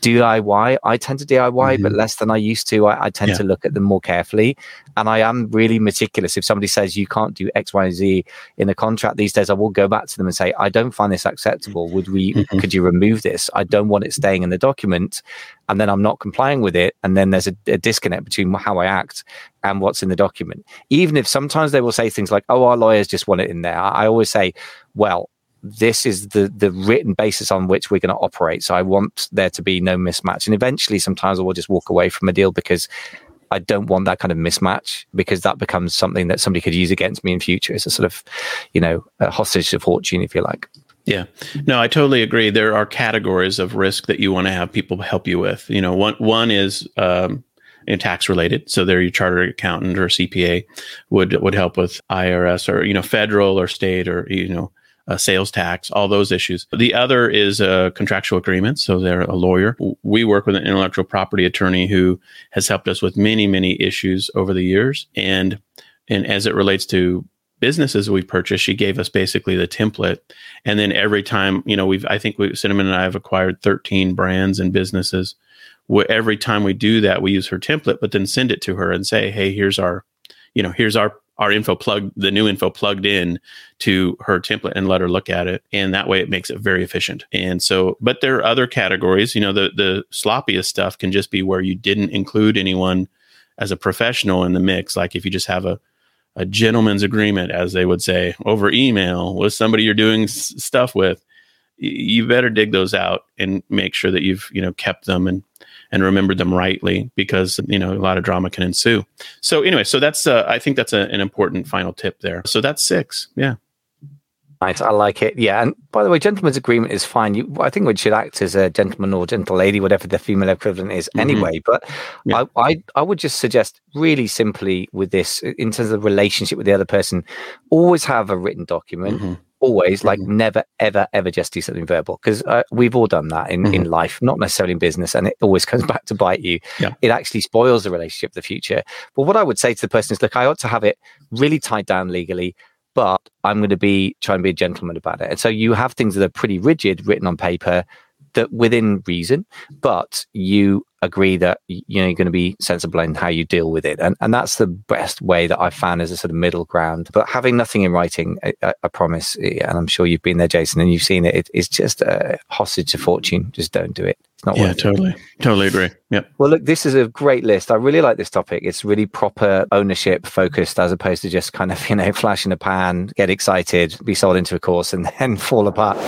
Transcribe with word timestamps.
DIY. 0.00 0.78
I 0.84 0.96
tend 0.96 1.18
to 1.20 1.26
DIY, 1.26 1.52
mm-hmm. 1.52 1.82
but 1.82 1.92
less 1.92 2.16
than 2.16 2.30
I 2.30 2.36
used 2.36 2.68
to. 2.68 2.86
I, 2.86 3.06
I 3.06 3.10
tend 3.10 3.30
yeah. 3.30 3.36
to 3.38 3.44
look 3.44 3.64
at 3.64 3.74
them 3.74 3.82
more 3.82 4.00
carefully. 4.00 4.56
And 4.96 5.08
I 5.08 5.18
am 5.18 5.50
really 5.50 5.78
meticulous. 5.78 6.36
If 6.36 6.44
somebody 6.44 6.66
says 6.66 6.96
you 6.96 7.06
can't 7.06 7.34
do 7.34 7.50
X, 7.54 7.72
Y, 7.72 7.84
and 7.84 7.94
Z 7.94 8.24
in 8.56 8.68
a 8.68 8.74
contract 8.74 9.16
these 9.16 9.32
days, 9.32 9.50
I 9.50 9.54
will 9.54 9.70
go 9.70 9.88
back 9.88 10.06
to 10.06 10.16
them 10.16 10.26
and 10.26 10.34
say, 10.34 10.52
I 10.58 10.68
don't 10.68 10.92
find 10.92 11.12
this 11.12 11.26
acceptable. 11.26 11.88
Would 11.88 12.08
we, 12.08 12.34
mm-hmm. 12.34 12.58
could 12.58 12.74
you 12.74 12.82
remove 12.82 13.22
this? 13.22 13.50
I 13.54 13.64
don't 13.64 13.88
want 13.88 14.04
it 14.04 14.12
staying 14.12 14.42
in 14.42 14.50
the 14.50 14.58
document. 14.58 15.22
And 15.68 15.80
then 15.80 15.90
I'm 15.90 16.02
not 16.02 16.20
complying 16.20 16.60
with 16.62 16.76
it. 16.76 16.96
And 17.02 17.16
then 17.16 17.30
there's 17.30 17.46
a, 17.46 17.56
a 17.66 17.78
disconnect 17.78 18.24
between 18.24 18.52
how 18.54 18.78
I 18.78 18.86
act 18.86 19.24
and 19.62 19.80
what's 19.80 20.02
in 20.02 20.08
the 20.08 20.16
document. 20.16 20.64
Even 20.90 21.16
if 21.16 21.26
sometimes 21.26 21.72
they 21.72 21.80
will 21.80 21.92
say 21.92 22.08
things 22.08 22.30
like, 22.30 22.44
oh, 22.48 22.64
our 22.64 22.76
lawyers 22.76 23.06
just 23.06 23.28
want 23.28 23.40
it 23.40 23.50
in 23.50 23.62
there. 23.62 23.78
I, 23.78 24.04
I 24.04 24.06
always 24.06 24.30
say, 24.30 24.54
well, 24.94 25.30
this 25.68 26.06
is 26.06 26.28
the 26.28 26.48
the 26.54 26.70
written 26.72 27.14
basis 27.14 27.50
on 27.50 27.68
which 27.68 27.90
we're 27.90 28.00
going 28.00 28.14
to 28.14 28.20
operate. 28.20 28.62
So 28.62 28.74
I 28.74 28.82
want 28.82 29.28
there 29.32 29.50
to 29.50 29.62
be 29.62 29.80
no 29.80 29.96
mismatch. 29.96 30.46
And 30.46 30.54
eventually, 30.54 30.98
sometimes 30.98 31.38
I 31.38 31.42
will 31.42 31.52
just 31.52 31.68
walk 31.68 31.90
away 31.90 32.08
from 32.08 32.28
a 32.28 32.32
deal 32.32 32.52
because 32.52 32.88
I 33.50 33.58
don't 33.58 33.86
want 33.86 34.04
that 34.04 34.18
kind 34.18 34.32
of 34.32 34.38
mismatch 34.38 35.06
because 35.14 35.40
that 35.42 35.58
becomes 35.58 35.94
something 35.94 36.28
that 36.28 36.40
somebody 36.40 36.60
could 36.60 36.74
use 36.74 36.90
against 36.90 37.24
me 37.24 37.32
in 37.32 37.40
future 37.40 37.74
as 37.74 37.86
a 37.86 37.90
sort 37.90 38.04
of, 38.04 38.22
you 38.74 38.80
know, 38.80 39.04
a 39.20 39.30
hostage 39.30 39.70
to 39.70 39.80
fortune, 39.80 40.22
if 40.22 40.34
you 40.34 40.42
like. 40.42 40.68
Yeah, 41.06 41.24
no, 41.66 41.80
I 41.80 41.88
totally 41.88 42.22
agree. 42.22 42.50
There 42.50 42.76
are 42.76 42.84
categories 42.84 43.58
of 43.58 43.74
risk 43.74 44.06
that 44.08 44.20
you 44.20 44.30
want 44.30 44.46
to 44.46 44.52
have 44.52 44.70
people 44.70 45.00
help 45.00 45.26
you 45.26 45.38
with. 45.38 45.68
You 45.70 45.80
know, 45.80 45.94
one 45.94 46.14
one 46.18 46.50
is 46.50 46.86
um, 46.98 47.42
tax 47.98 48.28
related. 48.28 48.68
So 48.70 48.84
there, 48.84 49.00
your 49.00 49.10
chartered 49.10 49.48
accountant 49.48 49.98
or 49.98 50.08
CPA 50.08 50.66
would 51.08 51.40
would 51.40 51.54
help 51.54 51.78
with 51.78 51.98
IRS 52.10 52.70
or 52.70 52.84
you 52.84 52.92
know 52.92 53.00
federal 53.00 53.58
or 53.58 53.68
state 53.68 54.06
or 54.06 54.26
you 54.28 54.48
know 54.48 54.70
uh, 55.08 55.16
sales 55.16 55.50
tax, 55.50 55.90
all 55.90 56.06
those 56.06 56.30
issues. 56.30 56.66
The 56.76 56.94
other 56.94 57.28
is 57.28 57.60
a 57.60 57.92
contractual 57.94 58.38
agreement. 58.38 58.78
So 58.78 59.00
they're 59.00 59.22
a 59.22 59.34
lawyer. 59.34 59.76
We 60.02 60.24
work 60.24 60.46
with 60.46 60.54
an 60.54 60.66
intellectual 60.66 61.04
property 61.04 61.44
attorney 61.46 61.86
who 61.86 62.20
has 62.50 62.68
helped 62.68 62.88
us 62.88 63.00
with 63.00 63.16
many, 63.16 63.46
many 63.46 63.80
issues 63.80 64.30
over 64.34 64.52
the 64.52 64.62
years. 64.62 65.06
And 65.16 65.60
and 66.10 66.26
as 66.26 66.46
it 66.46 66.54
relates 66.54 66.86
to 66.86 67.26
businesses 67.60 68.08
we 68.08 68.22
purchased, 68.22 68.64
she 68.64 68.74
gave 68.74 68.98
us 68.98 69.08
basically 69.08 69.56
the 69.56 69.68
template. 69.68 70.18
And 70.64 70.78
then 70.78 70.92
every 70.92 71.22
time, 71.22 71.62
you 71.66 71.76
know, 71.76 71.86
we've 71.86 72.06
I 72.06 72.18
think 72.18 72.38
we 72.38 72.54
Cinnamon 72.54 72.86
and 72.86 72.94
I 72.94 73.02
have 73.02 73.16
acquired 73.16 73.62
13 73.62 74.14
brands 74.14 74.60
and 74.60 74.72
businesses. 74.72 75.34
Every 76.10 76.36
time 76.36 76.64
we 76.64 76.74
do 76.74 77.00
that, 77.00 77.22
we 77.22 77.32
use 77.32 77.48
her 77.48 77.58
template, 77.58 77.98
but 78.00 78.12
then 78.12 78.26
send 78.26 78.52
it 78.52 78.60
to 78.62 78.76
her 78.76 78.92
and 78.92 79.06
say, 79.06 79.30
"Hey, 79.30 79.54
here's 79.54 79.78
our, 79.78 80.04
you 80.52 80.62
know, 80.62 80.72
here's 80.72 80.96
our 80.96 81.14
our 81.38 81.52
info 81.52 81.76
plugged, 81.76 82.12
the 82.16 82.30
new 82.30 82.48
info 82.48 82.68
plugged 82.68 83.06
in 83.06 83.38
to 83.78 84.16
her 84.20 84.40
template 84.40 84.72
and 84.74 84.88
let 84.88 85.00
her 85.00 85.08
look 85.08 85.30
at 85.30 85.46
it. 85.46 85.62
And 85.72 85.94
that 85.94 86.08
way 86.08 86.20
it 86.20 86.28
makes 86.28 86.50
it 86.50 86.58
very 86.58 86.82
efficient. 86.82 87.24
And 87.32 87.62
so, 87.62 87.96
but 88.00 88.20
there 88.20 88.36
are 88.36 88.44
other 88.44 88.66
categories, 88.66 89.34
you 89.34 89.40
know, 89.40 89.52
the, 89.52 89.70
the 89.76 90.04
sloppiest 90.10 90.66
stuff 90.66 90.98
can 90.98 91.12
just 91.12 91.30
be 91.30 91.42
where 91.42 91.60
you 91.60 91.74
didn't 91.74 92.10
include 92.10 92.56
anyone 92.56 93.08
as 93.58 93.70
a 93.70 93.76
professional 93.76 94.44
in 94.44 94.52
the 94.52 94.60
mix. 94.60 94.96
Like 94.96 95.14
if 95.14 95.24
you 95.24 95.30
just 95.30 95.46
have 95.46 95.64
a, 95.64 95.78
a 96.36 96.44
gentleman's 96.44 97.02
agreement, 97.02 97.50
as 97.50 97.72
they 97.72 97.84
would 97.84 98.02
say, 98.02 98.34
over 98.44 98.70
email 98.70 99.36
with 99.36 99.54
somebody 99.54 99.82
you're 99.82 99.94
doing 99.94 100.24
s- 100.24 100.54
stuff 100.56 100.94
with, 100.94 101.24
you 101.76 102.26
better 102.26 102.50
dig 102.50 102.72
those 102.72 102.94
out 102.94 103.22
and 103.38 103.62
make 103.68 103.94
sure 103.94 104.10
that 104.10 104.22
you've, 104.22 104.48
you 104.52 104.60
know, 104.60 104.72
kept 104.72 105.06
them 105.06 105.28
and 105.28 105.44
and 105.90 106.02
remembered 106.02 106.38
them 106.38 106.52
rightly 106.52 107.10
because 107.14 107.60
you 107.66 107.78
know 107.78 107.92
a 107.92 107.94
lot 107.94 108.18
of 108.18 108.24
drama 108.24 108.50
can 108.50 108.62
ensue. 108.62 109.04
So 109.40 109.62
anyway, 109.62 109.84
so 109.84 110.00
that's 110.00 110.26
uh, 110.26 110.44
I 110.46 110.58
think 110.58 110.76
that's 110.76 110.92
a, 110.92 111.08
an 111.10 111.20
important 111.20 111.66
final 111.66 111.92
tip 111.92 112.20
there. 112.20 112.42
So 112.46 112.60
that's 112.60 112.86
six. 112.86 113.28
Yeah. 113.36 113.56
Nice, 114.60 114.80
I 114.80 114.90
like 114.90 115.22
it. 115.22 115.38
Yeah, 115.38 115.62
and 115.62 115.72
by 115.92 116.02
the 116.02 116.10
way, 116.10 116.18
gentleman's 116.18 116.56
agreement 116.56 116.92
is 116.92 117.04
fine. 117.04 117.34
You, 117.34 117.56
I 117.60 117.70
think 117.70 117.86
we 117.86 117.96
should 117.96 118.12
act 118.12 118.42
as 118.42 118.56
a 118.56 118.68
gentleman 118.68 119.14
or 119.14 119.24
gentle 119.24 119.54
lady, 119.54 119.78
whatever 119.78 120.08
the 120.08 120.18
female 120.18 120.48
equivalent 120.48 120.90
is, 120.90 121.08
mm-hmm. 121.10 121.20
anyway. 121.20 121.60
But 121.64 121.88
yeah. 122.24 122.44
I, 122.56 122.70
I, 122.70 122.82
I 122.96 123.02
would 123.02 123.20
just 123.20 123.38
suggest, 123.38 123.80
really 123.94 124.26
simply, 124.26 124.88
with 124.92 125.12
this, 125.12 125.44
in 125.44 125.70
terms 125.70 125.90
of 125.90 125.90
the 125.90 125.98
relationship 126.00 126.58
with 126.58 126.66
the 126.66 126.72
other 126.72 126.84
person, 126.84 127.24
always 127.70 128.04
have 128.04 128.30
a 128.30 128.36
written 128.36 128.64
document. 128.64 129.20
Mm-hmm 129.20 129.34
always 129.60 130.04
like 130.04 130.20
mm-hmm. 130.20 130.36
never 130.36 130.64
ever 130.78 131.06
ever 131.12 131.30
just 131.30 131.52
do 131.52 131.60
something 131.60 131.86
verbal 131.86 132.18
because 132.22 132.42
uh, 132.44 132.62
we've 132.70 132.94
all 132.94 133.06
done 133.06 133.28
that 133.28 133.50
in, 133.50 133.62
mm-hmm. 133.62 133.74
in 133.74 133.84
life 133.90 134.20
not 134.22 134.38
necessarily 134.38 134.72
in 134.72 134.78
business 134.78 135.14
and 135.14 135.26
it 135.26 135.36
always 135.42 135.64
comes 135.70 135.84
back 135.84 136.04
to 136.04 136.14
bite 136.14 136.40
you 136.40 136.58
yeah. 136.78 136.94
it 137.02 137.10
actually 137.10 137.40
spoils 137.40 137.84
the 137.84 137.90
relationship 137.90 138.30
of 138.30 138.34
the 138.34 138.42
future 138.42 138.82
but 139.14 139.22
what 139.22 139.36
i 139.36 139.42
would 139.42 139.58
say 139.58 139.74
to 139.74 139.80
the 139.80 139.88
person 139.88 140.14
is 140.14 140.22
look 140.22 140.36
i 140.36 140.46
ought 140.46 140.58
to 140.58 140.68
have 140.68 140.84
it 140.84 140.98
really 141.30 141.58
tied 141.58 141.86
down 141.86 142.08
legally 142.08 142.54
but 142.94 143.20
i'm 143.44 143.58
going 143.58 143.70
to 143.70 143.76
be 143.76 144.16
trying 144.20 144.38
to 144.38 144.42
be 144.42 144.50
a 144.50 144.54
gentleman 144.54 144.96
about 144.96 145.20
it 145.20 145.30
and 145.30 145.40
so 145.40 145.48
you 145.48 145.72
have 145.72 145.92
things 145.92 146.14
that 146.14 146.24
are 146.24 146.28
pretty 146.28 146.58
rigid 146.58 147.06
written 147.06 147.26
on 147.26 147.36
paper 147.36 147.84
that 148.34 148.52
within 148.52 149.02
reason, 149.06 149.44
but 149.80 150.24
you 150.32 150.84
agree 151.02 151.36
that 151.36 151.60
you 151.68 152.00
know 152.00 152.06
you're 152.06 152.14
going 152.14 152.26
to 152.26 152.30
be 152.32 152.56
sensible 152.60 153.00
in 153.00 153.14
how 153.14 153.28
you 153.28 153.44
deal 153.44 153.70
with 153.70 153.84
it, 153.84 153.98
and 154.00 154.16
and 154.20 154.32
that's 154.32 154.56
the 154.56 154.66
best 154.66 155.22
way 155.22 155.46
that 155.46 155.60
I've 155.60 155.74
found 155.74 156.02
as 156.02 156.10
a 156.10 156.16
sort 156.16 156.30
of 156.30 156.36
middle 156.36 156.64
ground. 156.64 157.08
But 157.12 157.28
having 157.28 157.56
nothing 157.56 157.82
in 157.82 157.92
writing, 157.92 158.38
I, 158.42 158.72
I 158.82 158.88
promise, 158.88 159.36
and 159.36 159.62
I'm 159.62 159.86
sure 159.86 160.06
you've 160.06 160.22
been 160.22 160.38
there, 160.38 160.48
Jason, 160.48 160.80
and 160.80 160.92
you've 160.92 161.02
seen 161.02 161.24
it. 161.24 161.34
it 161.34 161.50
it's 161.54 161.68
just 161.68 162.02
a 162.02 162.38
hostage 162.48 162.92
to 162.92 162.98
fortune. 162.98 163.50
Just 163.52 163.72
don't 163.72 163.94
do 163.94 164.04
it. 164.04 164.18
It's 164.38 164.46
not. 164.46 164.56
Yeah, 164.56 164.72
totally, 164.72 165.10
it. 165.10 165.42
totally 165.42 165.66
agree. 165.66 165.90
Yeah. 166.10 166.20
Well, 166.38 166.50
look, 166.50 166.64
this 166.64 166.86
is 166.86 166.94
a 166.94 167.08
great 167.08 167.42
list. 167.42 167.72
I 167.72 167.74
really 167.74 168.00
like 168.00 168.18
this 168.18 168.30
topic. 168.30 168.62
It's 168.64 168.84
really 168.84 169.04
proper 169.04 169.66
ownership 169.72 170.26
focused, 170.26 170.78
as 170.78 170.92
opposed 170.92 171.22
to 171.22 171.28
just 171.28 171.52
kind 171.52 171.72
of 171.72 171.90
you 171.90 171.96
know 171.96 172.12
flash 172.12 172.46
in 172.46 172.52
a 172.52 172.56
pan, 172.56 173.10
get 173.16 173.30
excited, 173.30 173.98
be 174.04 174.14
sold 174.14 174.36
into 174.36 174.54
a 174.54 174.60
course, 174.60 174.92
and 174.92 175.06
then 175.18 175.36
fall 175.36 175.66
apart. 175.66 175.98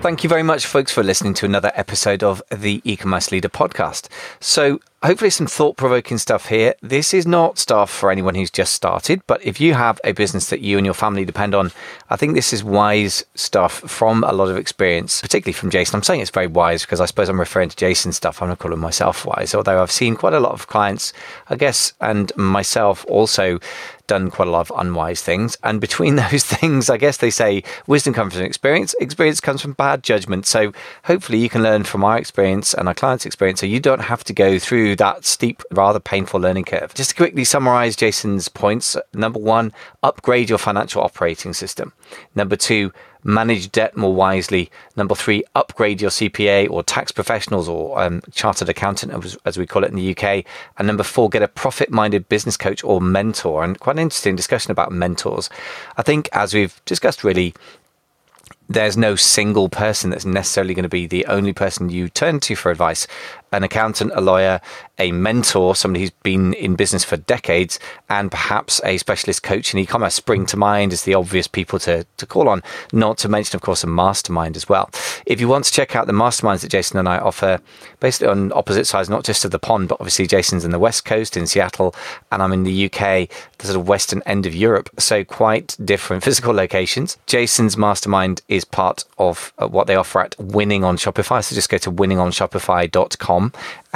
Thank 0.00 0.24
you 0.24 0.30
very 0.30 0.42
much, 0.42 0.64
folks, 0.64 0.90
for 0.90 1.02
listening 1.02 1.34
to 1.34 1.46
another 1.46 1.70
episode 1.74 2.22
of 2.22 2.42
the 2.50 2.80
e-commerce 2.84 3.30
leader 3.30 3.48
podcast. 3.48 4.08
So 4.40 4.80
hopefully 5.06 5.30
some 5.30 5.46
thought-provoking 5.46 6.18
stuff 6.18 6.48
here. 6.48 6.74
This 6.82 7.14
is 7.14 7.26
not 7.26 7.58
stuff 7.58 7.90
for 7.90 8.10
anyone 8.10 8.34
who's 8.34 8.50
just 8.50 8.72
started, 8.72 9.22
but 9.28 9.44
if 9.44 9.60
you 9.60 9.74
have 9.74 10.00
a 10.02 10.10
business 10.10 10.50
that 10.50 10.60
you 10.60 10.78
and 10.78 10.84
your 10.84 10.94
family 10.94 11.24
depend 11.24 11.54
on, 11.54 11.70
I 12.10 12.16
think 12.16 12.34
this 12.34 12.52
is 12.52 12.64
wise 12.64 13.24
stuff 13.36 13.74
from 13.88 14.24
a 14.24 14.32
lot 14.32 14.48
of 14.48 14.56
experience, 14.56 15.20
particularly 15.20 15.52
from 15.52 15.70
Jason. 15.70 15.96
I'm 15.96 16.02
saying 16.02 16.20
it's 16.20 16.30
very 16.30 16.48
wise 16.48 16.82
because 16.82 17.00
I 17.00 17.06
suppose 17.06 17.28
I'm 17.28 17.38
referring 17.38 17.68
to 17.68 17.76
Jason's 17.76 18.16
stuff. 18.16 18.42
I'm 18.42 18.48
not 18.48 18.58
calling 18.58 18.80
myself 18.80 19.24
wise, 19.24 19.54
although 19.54 19.80
I've 19.80 19.92
seen 19.92 20.16
quite 20.16 20.34
a 20.34 20.40
lot 20.40 20.52
of 20.52 20.66
clients, 20.66 21.12
I 21.48 21.54
guess, 21.54 21.92
and 22.00 22.32
myself 22.36 23.04
also 23.08 23.60
done 24.06 24.30
quite 24.30 24.48
a 24.48 24.50
lot 24.50 24.70
of 24.70 24.78
unwise 24.78 25.22
things. 25.22 25.56
And 25.62 25.80
between 25.80 26.16
those 26.30 26.44
things, 26.44 26.90
I 26.90 26.96
guess 26.96 27.16
they 27.18 27.30
say 27.30 27.62
wisdom 27.86 28.14
comes 28.14 28.34
from 28.34 28.44
experience, 28.44 28.94
experience 29.00 29.40
comes 29.40 29.62
from 29.62 29.72
bad 29.72 30.02
judgment. 30.02 30.46
So 30.46 30.72
hopefully 31.04 31.38
you 31.38 31.48
can 31.48 31.62
learn 31.62 31.84
from 31.84 32.04
our 32.04 32.18
experience 32.18 32.74
and 32.74 32.88
our 32.88 32.94
clients' 32.94 33.26
experience 33.26 33.60
so 33.60 33.66
you 33.66 33.80
don't 33.80 34.00
have 34.00 34.24
to 34.24 34.32
go 34.32 34.58
through 34.58 34.96
that 34.96 35.24
steep, 35.24 35.62
rather 35.70 36.00
painful 36.00 36.40
learning 36.40 36.64
curve. 36.64 36.94
Just 36.94 37.10
to 37.10 37.16
quickly 37.16 37.44
summarize 37.44 37.96
Jason's 37.96 38.48
points 38.48 38.96
number 39.14 39.38
one, 39.38 39.72
upgrade 40.02 40.48
your 40.48 40.58
financial 40.58 41.02
operating 41.02 41.52
system. 41.52 41.92
Number 42.34 42.56
two, 42.56 42.92
manage 43.26 43.72
debt 43.72 43.96
more 43.96 44.14
wisely. 44.14 44.70
Number 44.96 45.14
three, 45.14 45.42
upgrade 45.54 46.00
your 46.00 46.10
CPA 46.10 46.70
or 46.70 46.82
tax 46.82 47.10
professionals 47.10 47.68
or 47.68 48.00
um, 48.00 48.22
chartered 48.32 48.68
accountant, 48.68 49.12
as, 49.12 49.36
as, 49.44 49.58
we 49.58 49.66
call 49.66 49.84
it 49.84 49.90
in 49.90 49.96
the 49.96 50.16
UK. 50.16 50.44
And 50.78 50.86
number 50.86 51.02
four, 51.02 51.28
get 51.28 51.42
a 51.42 51.48
profit 51.48 51.90
minded 51.90 52.28
business 52.28 52.56
coach 52.56 52.84
or 52.84 53.00
mentor. 53.00 53.64
And 53.64 53.78
quite 53.78 53.96
an 53.96 54.02
interesting 54.02 54.36
discussion 54.36 54.70
about 54.70 54.92
mentors. 54.92 55.50
I 55.96 56.02
think, 56.02 56.28
as 56.32 56.54
we've 56.54 56.80
discussed, 56.84 57.24
really, 57.24 57.52
there's 58.68 58.96
no 58.96 59.16
single 59.16 59.68
person 59.68 60.10
that's 60.10 60.24
necessarily 60.24 60.74
going 60.74 60.84
to 60.84 60.88
be 60.88 61.06
the 61.06 61.26
only 61.26 61.52
person 61.52 61.88
you 61.88 62.08
turn 62.08 62.40
to 62.40 62.56
for 62.56 62.70
advice 62.70 63.06
an 63.52 63.62
accountant, 63.62 64.12
a 64.14 64.20
lawyer, 64.20 64.60
a 64.98 65.12
mentor, 65.12 65.76
somebody 65.76 66.02
who's 66.02 66.10
been 66.10 66.54
in 66.54 66.74
business 66.74 67.04
for 67.04 67.16
decades, 67.16 67.78
and 68.08 68.30
perhaps 68.30 68.80
a 68.84 68.98
specialist 68.98 69.42
coach 69.42 69.72
in 69.72 69.80
e-commerce 69.80 70.14
spring 70.14 70.46
to 70.46 70.56
mind 70.56 70.92
as 70.92 71.02
the 71.02 71.14
obvious 71.14 71.46
people 71.46 71.78
to, 71.78 72.04
to 72.16 72.26
call 72.26 72.48
on. 72.48 72.62
Not 72.92 73.18
to 73.18 73.28
mention, 73.28 73.56
of 73.56 73.62
course, 73.62 73.84
a 73.84 73.86
mastermind 73.86 74.56
as 74.56 74.68
well. 74.68 74.90
If 75.26 75.40
you 75.40 75.48
want 75.48 75.64
to 75.66 75.72
check 75.72 75.94
out 75.94 76.06
the 76.06 76.12
masterminds 76.12 76.62
that 76.62 76.70
Jason 76.70 76.98
and 76.98 77.08
I 77.08 77.18
offer, 77.18 77.60
basically 78.00 78.28
on 78.28 78.52
opposite 78.52 78.86
sides, 78.86 79.08
not 79.08 79.24
just 79.24 79.44
of 79.44 79.50
the 79.50 79.58
pond, 79.58 79.88
but 79.88 80.00
obviously 80.00 80.26
Jason's 80.26 80.64
in 80.64 80.70
the 80.70 80.78
West 80.78 81.04
Coast 81.04 81.36
in 81.36 81.46
Seattle, 81.46 81.94
and 82.32 82.42
I'm 82.42 82.52
in 82.52 82.64
the 82.64 82.86
UK, 82.86 83.28
the 83.58 83.66
sort 83.66 83.76
of 83.76 83.88
western 83.88 84.22
end 84.26 84.46
of 84.46 84.54
Europe. 84.54 84.88
So 84.98 85.24
quite 85.24 85.76
different 85.84 86.24
physical 86.24 86.54
locations. 86.54 87.18
Jason's 87.26 87.76
mastermind 87.76 88.42
is 88.48 88.64
part 88.64 89.04
of 89.18 89.52
uh, 89.58 89.68
what 89.68 89.86
they 89.86 89.94
offer 89.94 90.20
at 90.20 90.34
Winning 90.38 90.84
on 90.84 90.96
Shopify. 90.96 91.44
So 91.44 91.54
just 91.54 91.68
go 91.68 91.78
to 91.78 91.92
winningonshopify.com 91.92 93.35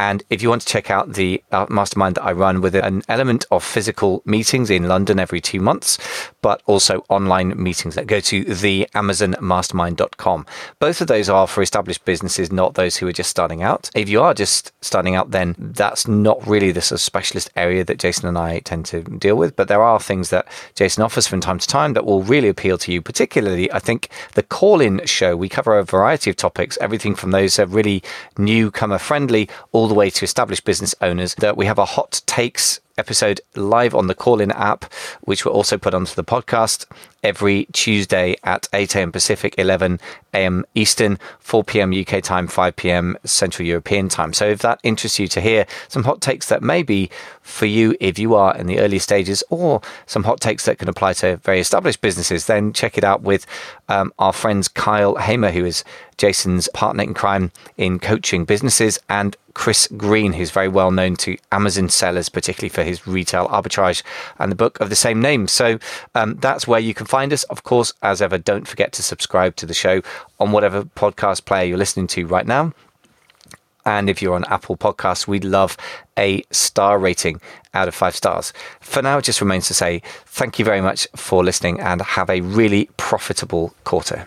and 0.00 0.22
if 0.30 0.40
you 0.42 0.48
want 0.48 0.62
to 0.62 0.68
check 0.68 0.90
out 0.90 1.12
the 1.12 1.42
uh, 1.52 1.66
mastermind 1.68 2.16
that 2.16 2.24
I 2.24 2.32
run 2.32 2.62
with 2.62 2.74
an 2.74 3.02
element 3.08 3.44
of 3.50 3.62
physical 3.62 4.22
meetings 4.24 4.70
in 4.70 4.88
London 4.88 5.18
every 5.18 5.42
two 5.42 5.60
months, 5.60 5.98
but 6.40 6.62
also 6.64 7.04
online 7.10 7.62
meetings 7.62 7.96
that 7.96 8.06
go 8.06 8.18
to 8.20 8.44
the 8.44 8.88
amazonmastermind.com. 8.94 10.46
Both 10.78 11.00
of 11.02 11.08
those 11.08 11.28
are 11.28 11.46
for 11.46 11.62
established 11.62 12.06
businesses, 12.06 12.50
not 12.50 12.74
those 12.74 12.96
who 12.96 13.08
are 13.08 13.12
just 13.12 13.28
starting 13.30 13.62
out. 13.62 13.90
If 13.94 14.08
you 14.08 14.22
are 14.22 14.32
just 14.32 14.72
starting 14.82 15.16
out, 15.16 15.32
then 15.32 15.54
that's 15.58 16.08
not 16.08 16.46
really 16.46 16.72
the 16.72 16.80
sort 16.80 16.96
of 16.96 17.02
specialist 17.02 17.50
area 17.54 17.84
that 17.84 17.98
Jason 17.98 18.26
and 18.26 18.38
I 18.38 18.60
tend 18.60 18.86
to 18.86 19.02
deal 19.02 19.36
with. 19.36 19.54
But 19.54 19.68
there 19.68 19.82
are 19.82 20.00
things 20.00 20.30
that 20.30 20.46
Jason 20.74 21.02
offers 21.02 21.26
from 21.26 21.40
time 21.40 21.58
to 21.58 21.66
time 21.66 21.92
that 21.92 22.06
will 22.06 22.22
really 22.22 22.48
appeal 22.48 22.78
to 22.78 22.92
you. 22.92 23.02
Particularly, 23.02 23.70
I 23.70 23.78
think 23.78 24.08
the 24.32 24.42
call 24.42 24.80
in 24.80 25.04
show, 25.04 25.36
we 25.36 25.48
cover 25.48 25.78
a 25.78 25.84
variety 25.84 26.30
of 26.30 26.36
topics, 26.36 26.78
everything 26.80 27.14
from 27.14 27.30
those 27.32 27.58
really 27.58 28.02
newcomer 28.38 28.98
friendly 28.98 29.29
all 29.72 29.88
the 29.88 29.94
way 29.94 30.10
to 30.10 30.24
established 30.24 30.64
business 30.64 30.94
owners. 31.00 31.34
That 31.36 31.56
we 31.56 31.66
have 31.66 31.78
a 31.78 31.84
hot 31.84 32.22
takes 32.26 32.80
episode 33.00 33.40
live 33.56 33.94
on 33.94 34.06
the 34.06 34.14
call 34.14 34.40
in 34.40 34.52
app, 34.52 34.84
which 35.22 35.44
will 35.44 35.52
also 35.52 35.76
put 35.76 35.94
onto 35.94 36.14
the 36.14 36.22
podcast 36.22 36.86
every 37.22 37.66
Tuesday 37.72 38.36
at 38.44 38.68
8 38.72 38.94
a.m. 38.96 39.12
Pacific, 39.12 39.54
11 39.58 39.98
a.m. 40.34 40.64
Eastern, 40.74 41.18
4 41.38 41.64
p.m. 41.64 41.92
UK 41.92 42.22
time, 42.22 42.46
5 42.46 42.76
p.m. 42.76 43.16
Central 43.24 43.66
European 43.66 44.08
time. 44.08 44.32
So 44.32 44.46
if 44.46 44.60
that 44.60 44.80
interests 44.82 45.18
you 45.18 45.26
to 45.28 45.40
hear 45.40 45.66
some 45.88 46.04
hot 46.04 46.20
takes 46.20 46.48
that 46.48 46.62
may 46.62 46.82
be 46.82 47.10
for 47.42 47.66
you 47.66 47.96
if 48.00 48.18
you 48.18 48.34
are 48.34 48.56
in 48.56 48.66
the 48.66 48.78
early 48.78 48.98
stages 48.98 49.42
or 49.50 49.80
some 50.06 50.24
hot 50.24 50.40
takes 50.40 50.66
that 50.66 50.78
can 50.78 50.88
apply 50.88 51.14
to 51.14 51.36
very 51.38 51.60
established 51.60 52.00
businesses, 52.00 52.46
then 52.46 52.72
check 52.72 52.96
it 52.96 53.04
out 53.04 53.22
with 53.22 53.46
um, 53.88 54.12
our 54.18 54.32
friends 54.32 54.68
Kyle 54.68 55.16
Hamer, 55.16 55.50
who 55.50 55.64
is 55.64 55.84
Jason's 56.16 56.68
partner 56.68 57.02
in 57.02 57.14
crime 57.14 57.50
in 57.76 57.98
coaching 57.98 58.44
businesses, 58.44 58.98
and 59.08 59.36
Chris 59.54 59.88
Green, 59.96 60.32
who's 60.32 60.50
very 60.50 60.68
well 60.68 60.90
known 60.90 61.16
to 61.16 61.36
Amazon 61.52 61.88
sellers, 61.88 62.28
particularly 62.28 62.68
for 62.68 62.82
his 62.82 63.06
retail 63.06 63.48
arbitrage 63.48 64.02
and 64.38 64.50
the 64.50 64.56
book 64.56 64.80
of 64.80 64.90
the 64.90 64.96
same 64.96 65.20
name. 65.20 65.48
So 65.48 65.78
um, 66.14 66.36
that's 66.36 66.66
where 66.66 66.80
you 66.80 66.94
can 66.94 67.06
find 67.06 67.32
us. 67.32 67.44
Of 67.44 67.62
course, 67.62 67.92
as 68.02 68.22
ever, 68.22 68.38
don't 68.38 68.66
forget 68.66 68.92
to 68.92 69.02
subscribe 69.02 69.56
to 69.56 69.66
the 69.66 69.74
show 69.74 70.02
on 70.38 70.52
whatever 70.52 70.84
podcast 70.84 71.44
player 71.44 71.64
you're 71.64 71.78
listening 71.78 72.06
to 72.08 72.26
right 72.26 72.46
now. 72.46 72.72
And 73.86 74.10
if 74.10 74.20
you're 74.20 74.34
on 74.34 74.44
Apple 74.44 74.76
Podcasts, 74.76 75.26
we'd 75.26 75.44
love 75.44 75.76
a 76.18 76.42
star 76.50 76.98
rating 76.98 77.40
out 77.72 77.88
of 77.88 77.94
five 77.94 78.14
stars. 78.14 78.52
For 78.80 79.00
now, 79.02 79.18
it 79.18 79.24
just 79.24 79.40
remains 79.40 79.68
to 79.68 79.74
say 79.74 80.02
thank 80.26 80.58
you 80.58 80.64
very 80.64 80.80
much 80.80 81.08
for 81.16 81.42
listening 81.42 81.80
and 81.80 82.02
have 82.02 82.28
a 82.28 82.42
really 82.42 82.90
profitable 82.96 83.74
quarter. 83.84 84.26